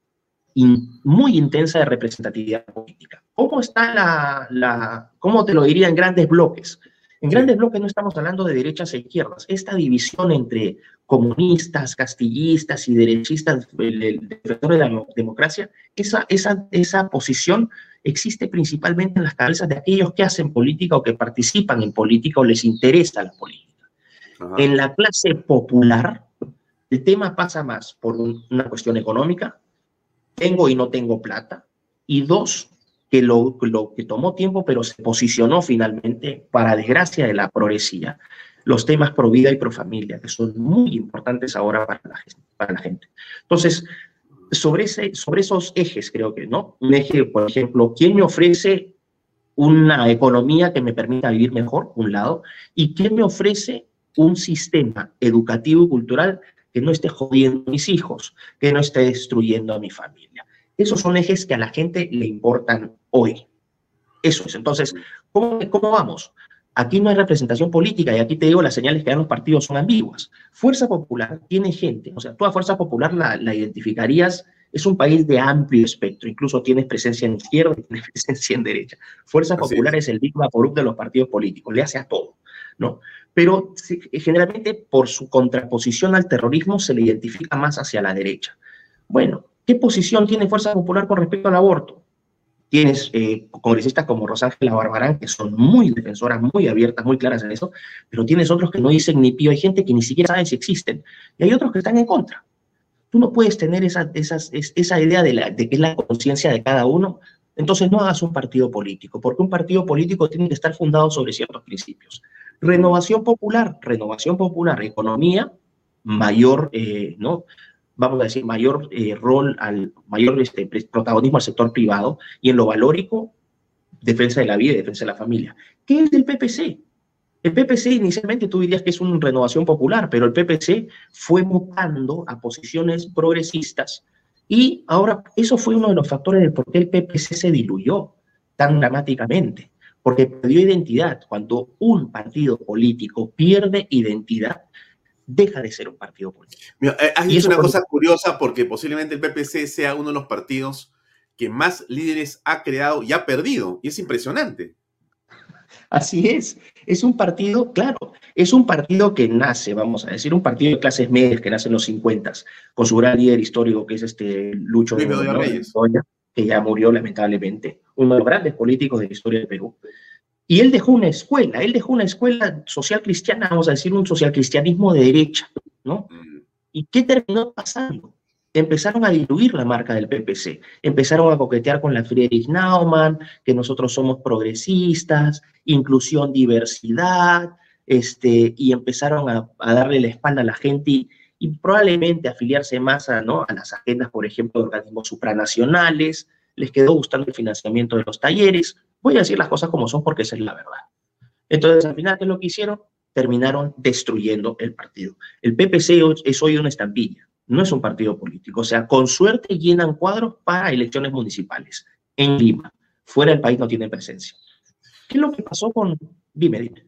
[0.55, 3.22] in, muy intensa de representatividad política.
[3.35, 6.81] ¿Cómo está la, la, cómo te lo diría en grandes bloques?
[7.25, 9.47] En grandes bloques no estamos hablando de derechas e izquierdas.
[9.49, 10.77] Esta división entre
[11.07, 17.71] comunistas, castillistas y derechistas, defensores de la democracia, esa, esa, esa posición
[18.03, 22.41] existe principalmente en las cabezas de aquellos que hacen política o que participan en política
[22.41, 23.89] o les interesa la política.
[24.41, 24.57] Ajá.
[24.59, 26.27] En la clase popular,
[26.91, 29.59] el tema pasa más por un, una cuestión económica,
[30.35, 31.65] tengo y no tengo plata.
[32.07, 32.69] Y dos,
[33.10, 38.18] que lo, lo que tomó tiempo, pero se posicionó finalmente, para desgracia de la progresía,
[38.64, 42.20] los temas pro vida y pro familia, que son muy importantes ahora para la,
[42.56, 43.09] para la gente.
[43.43, 43.85] Entonces,
[44.51, 46.76] sobre, sobre esos ejes, creo que, ¿no?
[46.81, 48.94] Un eje, por ejemplo, ¿quién me ofrece
[49.56, 52.43] una economía que me permita vivir mejor, un lado,
[52.74, 53.86] y quién me ofrece
[54.16, 56.40] un sistema educativo y cultural
[56.72, 60.44] que no esté jodiendo a mis hijos, que no esté destruyendo a mi familia.
[60.77, 63.47] Esos son ejes que a la gente le importan hoy.
[64.23, 64.55] Eso es.
[64.55, 64.95] Entonces,
[65.33, 66.33] ¿cómo, cómo vamos?
[66.75, 69.67] Aquí no hay representación política y aquí te digo, las señales que dan los partidos
[69.67, 70.31] son ambiguas.
[70.51, 74.45] Fuerza Popular tiene gente, o sea, toda Fuerza Popular la, la identificarías,
[74.75, 78.65] es un país de amplio espectro, incluso tienes presencia en izquierda y tienes presencia en
[78.65, 78.99] derecha.
[79.25, 80.09] Fuerza Popular es.
[80.09, 82.39] el Big Vaporub de los partidos políticos, le hace a todo,
[82.79, 82.99] ¿no?
[83.33, 83.73] Pero
[84.13, 88.59] generalmente por su contraposición al terrorismo se le identifica más hacia la derecha.
[89.07, 92.03] Bueno, ¿qué posición tiene Fuerza Popular con respecto al aborto?
[92.69, 97.53] Tienes eh, congresistas como Rosángela Barbarán, que son muy defensoras, muy abiertas, muy claras en
[97.53, 97.70] eso,
[98.09, 99.53] pero tienes otros que no dicen ni pío.
[99.53, 101.05] Hay gente que ni siquiera sabe si existen.
[101.39, 102.45] Y hay otros que están en contra.
[103.11, 104.11] Tú no puedes tener esa,
[105.01, 107.20] idea de, la, que es la conciencia de cada uno.
[107.55, 111.32] Entonces no hagas un partido político, porque un partido político tiene que estar fundado sobre
[111.32, 112.23] ciertos principios.
[112.61, 115.53] Renovación popular, renovación popular, economía,
[116.03, 117.45] mayor, eh, ¿no?
[117.97, 122.57] Vamos a decir, mayor eh, rol, al mayor este, protagonismo al sector privado y en
[122.57, 123.33] lo valórico,
[124.01, 125.57] defensa de la vida y defensa de la familia.
[125.85, 126.79] ¿Qué es el PPC?
[127.43, 132.25] El PPC inicialmente tú dirías que es una renovación popular, pero el PPC fue mutando
[132.27, 134.05] a posiciones progresistas
[134.49, 138.15] y ahora eso fue uno de los factores de por qué el PPC se diluyó
[138.57, 139.71] tan dramáticamente,
[140.03, 141.21] porque perdió identidad.
[141.29, 144.62] Cuando un partido político pierde identidad,
[145.27, 146.63] deja de ser un partido político.
[146.79, 150.27] Mira, eh, has dicho una cosa curiosa porque posiblemente el PPC sea uno de los
[150.27, 150.93] partidos
[151.37, 153.81] que más líderes ha creado y ha perdido.
[153.83, 154.75] Y es impresionante.
[155.91, 156.59] Así es.
[156.87, 160.81] Es un partido, claro, es un partido que nace, vamos a decir, un partido de
[160.81, 162.33] clases medias que nace en los 50,
[162.75, 165.73] con su gran líder histórico que es este Lucho Reyes.
[166.35, 169.77] que ya murió lamentablemente, uno de los grandes políticos de la historia del Perú.
[170.47, 174.07] Y él dejó una escuela, él dejó una escuela social cristiana, vamos a decir, un
[174.07, 175.51] social cristianismo de derecha,
[175.85, 176.07] ¿no?
[176.11, 176.41] Mm.
[176.73, 178.15] ¿Y qué terminó pasando?
[178.53, 183.55] Empezaron a diluir la marca del PPC, empezaron a coquetear con la Friedrich Naumann, que
[183.55, 187.57] nosotros somos progresistas, inclusión, diversidad,
[187.87, 191.09] este, y empezaron a, darle la espalda a la gente y,
[191.39, 193.45] y probablemente afiliarse más a, ¿no?
[193.49, 198.21] a las agendas, por ejemplo, de organismos supranacionales, les quedó gustando el financiamiento de los
[198.21, 200.81] talleres, Voy a decir las cosas como son porque esa es la verdad.
[201.51, 202.81] Entonces, al final, ¿qué es lo que hicieron?
[203.12, 205.16] Terminaron destruyendo el partido.
[205.43, 208.62] El PPC es hoy una estampilla, no es un partido político.
[208.62, 211.85] O sea, con suerte llenan cuadros para elecciones municipales
[212.16, 212.72] en Lima.
[213.05, 214.39] Fuera del país no tienen presencia.
[215.06, 215.98] ¿Qué es lo que pasó con...
[216.32, 216.86] Dime, dime.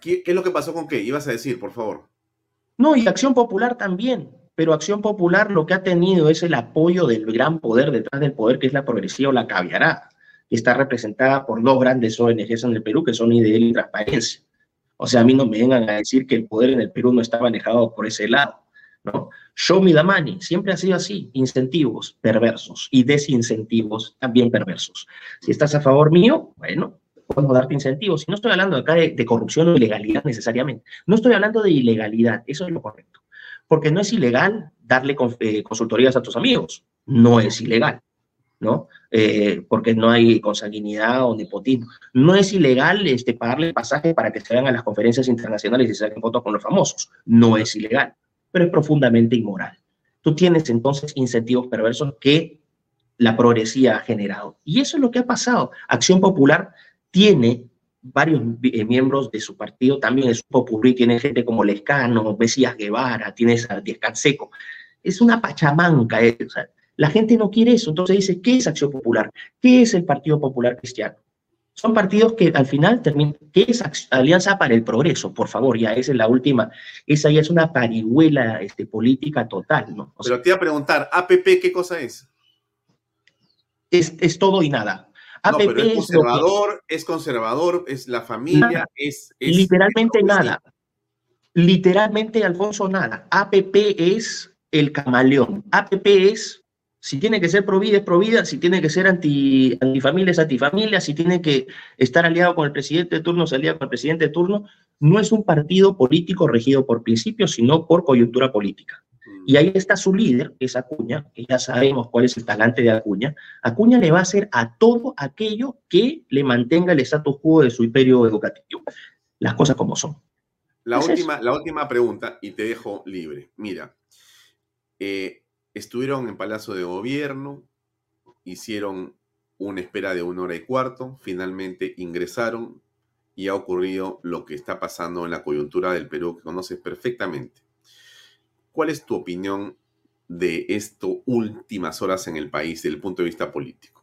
[0.00, 1.02] ¿qué, es lo que pasó con qué?
[1.02, 2.08] Ibas a decir, por favor.
[2.78, 7.06] No, y Acción Popular también pero Acción Popular lo que ha tenido es el apoyo
[7.06, 10.11] del gran poder detrás del poder, que es la progresiva o la caviarada
[10.56, 14.42] está representada por dos grandes ONGs en el Perú, que son IDL y Transparencia.
[14.96, 17.12] O sea, a mí no me vengan a decir que el poder en el Perú
[17.12, 18.62] no está manejado por ese lado.
[19.04, 19.30] ¿no?
[19.56, 25.06] Show me the money, siempre ha sido así, incentivos perversos y desincentivos también perversos.
[25.40, 28.24] Si estás a favor mío, bueno, puedo darte incentivos.
[28.26, 32.44] Y no estoy hablando acá de, corrupción o ilegalidad necesariamente, no estoy hablando de ilegalidad,
[32.46, 33.20] eso es lo correcto.
[33.66, 38.00] Porque no es ilegal darle eh, consultorías a tus amigos, no es ilegal.
[38.60, 38.88] ¿no?
[39.14, 41.86] Eh, porque no hay consanguinidad o nepotismo.
[42.14, 45.94] No es ilegal este, pagarle pasaje para que se vayan a las conferencias internacionales y
[45.94, 47.10] se saquen fotos con los famosos.
[47.26, 48.14] No es ilegal,
[48.50, 49.76] pero es profundamente inmoral.
[50.22, 52.58] Tú tienes entonces incentivos perversos que
[53.18, 54.56] la progresía ha generado.
[54.64, 55.72] Y eso es lo que ha pasado.
[55.88, 56.70] Acción Popular
[57.10, 57.66] tiene
[58.00, 63.34] varios eh, miembros de su partido, también es popurrí, tiene gente como Lescano, Mesías Guevara,
[63.34, 64.50] tienes a Díaz Canseco.
[65.02, 66.66] Es una pachamanca, eh, o sea,
[66.96, 67.90] la gente no quiere eso.
[67.90, 69.30] Entonces dice, ¿qué es Acción Popular?
[69.60, 71.16] ¿Qué es el Partido Popular Cristiano?
[71.74, 75.32] Son partidos que al final terminan, ¿qué es Alianza para el Progreso?
[75.32, 76.70] Por favor, ya esa es la última,
[77.06, 80.14] esa ya es una parihuela este, política total, ¿no?
[80.22, 82.28] pero te iba a preguntar, ¿APP qué cosa es?
[83.90, 85.10] Es, todo y nada.
[85.42, 90.62] APP es conservador, es, conservador, es la familia, es, Literalmente nada.
[91.54, 93.26] Literalmente, Alfonso, nada.
[93.30, 95.64] APP es el camaleón.
[95.70, 96.61] APP es
[97.04, 98.44] si tiene que ser provida, es provida.
[98.44, 101.00] Si tiene que ser anti, antifamilia, es antifamilia.
[101.00, 101.66] Si tiene que
[101.96, 104.66] estar aliado con el presidente de turno, se alía con el presidente de turno.
[105.00, 109.02] No es un partido político regido por principios, sino por coyuntura política.
[109.44, 112.82] Y ahí está su líder, que es Acuña, que ya sabemos cuál es el talante
[112.82, 113.34] de Acuña.
[113.64, 117.70] Acuña le va a hacer a todo aquello que le mantenga el status quo de
[117.70, 118.84] su imperio educativo.
[119.40, 120.14] Las cosas como son.
[120.84, 123.50] La, última, la última pregunta, y te dejo libre.
[123.56, 123.92] Mira,
[125.00, 125.41] eh,
[125.74, 127.62] estuvieron en Palacio de Gobierno,
[128.44, 129.14] hicieron
[129.58, 132.80] una espera de una hora y cuarto, finalmente ingresaron
[133.34, 137.62] y ha ocurrido lo que está pasando en la coyuntura del Perú que conoces perfectamente.
[138.72, 139.76] ¿Cuál es tu opinión
[140.28, 144.02] de estas últimas horas en el país desde el punto de vista político?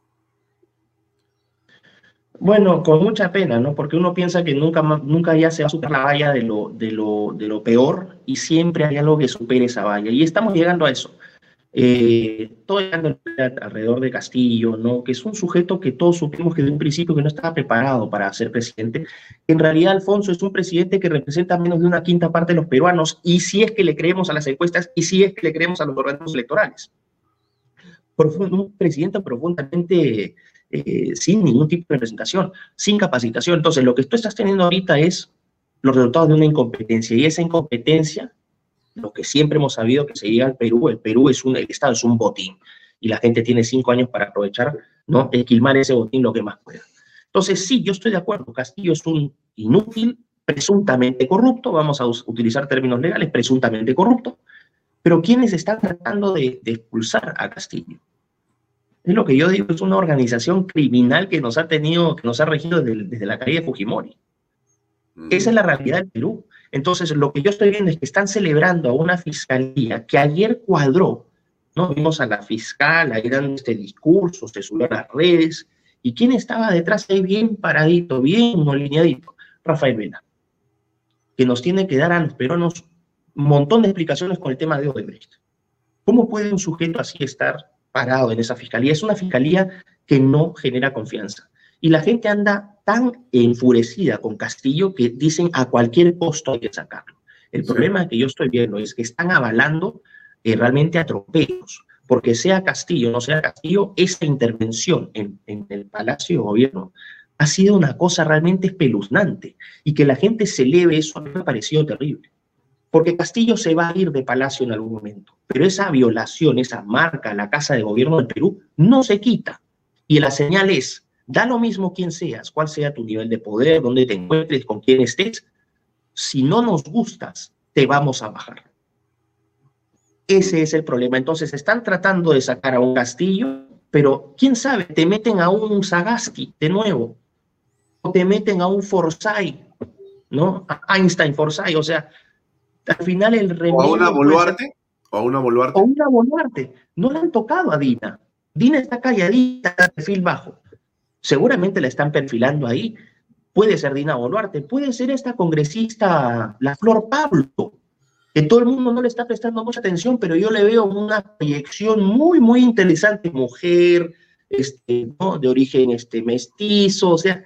[2.39, 3.75] Bueno, con mucha pena, ¿no?
[3.75, 6.69] Porque uno piensa que nunca, nunca ya se va a superar la valla de lo,
[6.69, 10.09] de, lo, de lo peor y siempre hay algo que supere esa valla.
[10.09, 11.18] Y estamos llegando a eso
[11.71, 15.03] eh, todo alrededor de Castillo, ¿no?
[15.03, 18.09] que es un sujeto que todos supimos que de un principio que no estaba preparado
[18.09, 19.05] para ser presidente.
[19.47, 22.65] En realidad, Alfonso es un presidente que representa menos de una quinta parte de los
[22.65, 25.53] peruanos, y si es que le creemos a las encuestas, y si es que le
[25.53, 26.91] creemos a los organismos electorales.
[28.17, 30.35] Un presidente profundamente
[30.71, 33.57] eh, sin ningún tipo de representación, sin capacitación.
[33.57, 35.31] Entonces, lo que tú estás teniendo ahorita es
[35.81, 38.33] los resultados de una incompetencia, y esa incompetencia
[39.01, 41.65] lo que siempre hemos sabido que se llega al Perú, el Perú es un, el
[41.69, 42.57] Estado es un botín
[42.99, 44.77] y la gente tiene cinco años para aprovechar,
[45.07, 45.29] ¿no?
[45.31, 46.81] Esquilmar ese botín lo que más pueda.
[47.25, 52.67] Entonces, sí, yo estoy de acuerdo, Castillo es un inútil, presuntamente corrupto, vamos a utilizar
[52.67, 54.39] términos legales, presuntamente corrupto,
[55.01, 57.99] pero ¿quiénes están tratando de, expulsar a Castillo?
[59.03, 62.41] Es lo que yo digo, es una organización criminal que nos ha tenido, que nos
[62.41, 64.17] ha regido desde, desde la calle de Fujimori.
[65.29, 66.45] Esa es la realidad del Perú.
[66.71, 70.61] Entonces, lo que yo estoy viendo es que están celebrando a una fiscalía que ayer
[70.65, 71.27] cuadró,
[71.75, 71.93] ¿no?
[71.93, 75.67] Vimos a la fiscal ahí dando este discurso, se subió a las redes,
[76.01, 80.23] y quién estaba detrás ahí bien paradito, bien alineadito, Rafael Vela,
[81.35, 82.85] que nos tiene que dar a los peruanos
[83.35, 85.33] un montón de explicaciones con el tema de Odebrecht.
[86.03, 88.91] ¿Cómo puede un sujeto así estar parado en esa fiscalía?
[88.91, 91.49] Es una fiscalía que no genera confianza.
[91.81, 96.73] Y la gente anda tan enfurecida con Castillo que dicen a cualquier costo hay que
[96.73, 97.15] sacarlo.
[97.51, 100.01] El problema que yo estoy viendo es que están avalando
[100.43, 105.85] eh, realmente atropellos, porque sea Castillo o no sea Castillo, esa intervención en, en, el
[105.85, 106.93] Palacio de Gobierno
[107.37, 111.29] ha sido una cosa realmente espeluznante y que la gente se eleve eso a mí
[111.33, 112.31] me ha parecido terrible.
[112.91, 116.81] Porque Castillo se va a ir de Palacio en algún momento, pero esa violación, esa
[116.81, 119.61] marca a la Casa de Gobierno del Perú no se quita.
[120.07, 123.83] Y la señal es, Da lo mismo quién seas, cuál sea tu nivel de poder,
[123.83, 125.45] dónde te encuentres, con quién estés.
[126.11, 128.63] Si no nos gustas, te vamos a bajar.
[130.25, 131.19] Ese es el problema.
[131.19, 135.83] Entonces están tratando de sacar a un Castillo, pero quién sabe, te meten a un
[135.83, 137.15] Sagasti de nuevo,
[138.01, 139.59] o te meten a un Forsyth,
[140.31, 140.65] ¿no?
[140.67, 142.09] A Einstein Forsyth, o sea,
[142.87, 143.75] al final el remedio...
[143.75, 144.73] ¿O a una Boluarte?
[145.11, 145.79] ¿O a una Boluarte?
[145.79, 146.73] O una Boluarte.
[146.95, 148.19] No le han tocado a Dina.
[148.51, 150.58] Dina está calladita, perfil bajo
[151.21, 152.95] seguramente la están perfilando ahí.
[153.53, 157.73] Puede ser Dina Boluarte, puede ser esta congresista, la Flor Pablo,
[158.33, 161.21] que todo el mundo no le está prestando mucha atención, pero yo le veo una
[161.37, 164.13] proyección muy, muy interesante, mujer,
[164.49, 165.09] este,
[165.41, 167.43] de origen este, mestizo, o sea,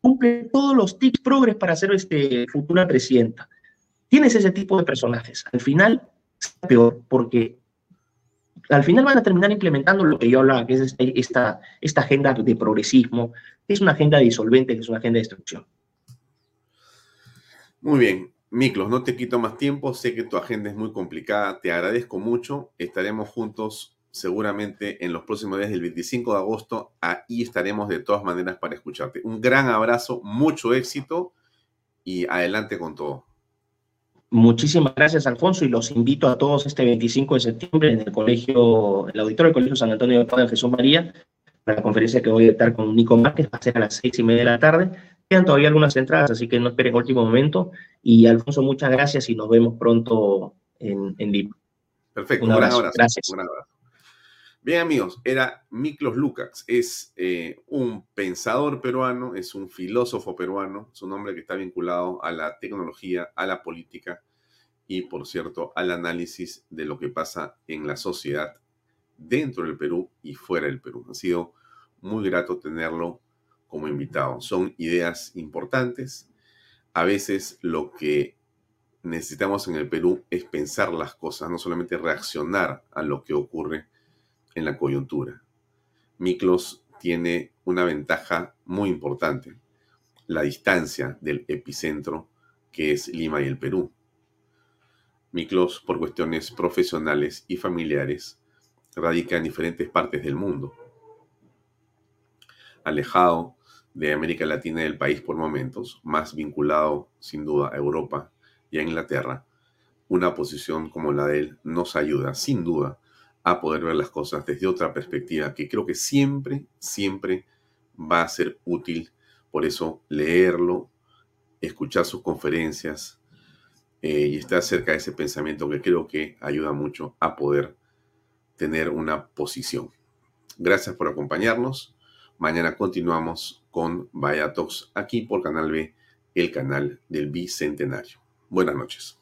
[0.00, 3.48] cumple todos los tips progres para ser este, futura presidenta.
[4.08, 5.44] Tienes ese tipo de personajes.
[5.52, 6.02] Al final,
[6.40, 7.61] es peor, porque
[8.76, 11.60] al final van a terminar implementando lo que yo hablaba, que es este, esta,
[11.96, 13.32] agenda de progresismo,
[13.66, 15.66] que es una agenda disolvente, que es una agenda de destrucción.
[17.80, 18.32] Muy bien.
[18.50, 22.18] Miklos, no te quito más tiempo, sé que tu agenda es muy complicada, te agradezco
[22.18, 28.00] mucho, estaremos juntos seguramente en los próximos días del 25 de agosto, ahí estaremos de
[28.00, 29.22] todas maneras para escucharte.
[29.24, 31.32] Un gran abrazo, mucho éxito
[32.04, 33.24] y adelante con todo.
[34.32, 39.06] Muchísimas gracias, Alfonso, y los invito a todos este 25 de septiembre en el colegio,
[39.08, 41.12] el auditorio del Colegio San Antonio de Padre Jesús María,
[41.64, 43.96] para la conferencia que voy a estar con Nico Márquez, va a ser a las
[43.96, 44.90] seis y media de la tarde.
[45.28, 47.72] Quedan todavía algunas entradas, así que no esperen último momento.
[48.02, 51.54] Y Alfonso, muchas gracias y nos vemos pronto en, en Lima.
[52.14, 52.90] Perfecto, un, abrazo.
[52.94, 53.28] Gracias.
[53.28, 53.71] Un abrazo.
[54.64, 61.02] Bien amigos, era Miklos Lukács, es eh, un pensador peruano, es un filósofo peruano, es
[61.02, 64.22] un hombre que está vinculado a la tecnología, a la política
[64.86, 68.54] y por cierto al análisis de lo que pasa en la sociedad
[69.16, 71.06] dentro del Perú y fuera del Perú.
[71.10, 71.54] Ha sido
[72.00, 73.20] muy grato tenerlo
[73.66, 74.40] como invitado.
[74.40, 76.30] Son ideas importantes.
[76.92, 78.38] A veces lo que
[79.02, 83.90] necesitamos en el Perú es pensar las cosas, no solamente reaccionar a lo que ocurre
[84.54, 85.42] en la coyuntura.
[86.18, 89.56] Miklos tiene una ventaja muy importante,
[90.26, 92.28] la distancia del epicentro
[92.70, 93.92] que es Lima y el Perú.
[95.32, 98.38] Miklos, por cuestiones profesionales y familiares,
[98.94, 100.72] radica en diferentes partes del mundo.
[102.84, 103.56] Alejado
[103.94, 108.30] de América Latina y del país por momentos, más vinculado sin duda a Europa
[108.70, 109.44] y a Inglaterra,
[110.08, 112.98] una posición como la de él nos ayuda sin duda
[113.44, 117.46] a poder ver las cosas desde otra perspectiva que creo que siempre, siempre
[117.98, 119.10] va a ser útil.
[119.50, 120.90] Por eso leerlo,
[121.60, 123.20] escuchar sus conferencias
[124.00, 127.76] eh, y estar cerca de ese pensamiento que creo que ayuda mucho a poder
[128.56, 129.90] tener una posición.
[130.58, 131.94] Gracias por acompañarnos.
[132.38, 134.52] Mañana continuamos con Vaya
[134.94, 135.94] aquí por Canal B,
[136.34, 138.20] el canal del Bicentenario.
[138.48, 139.21] Buenas noches.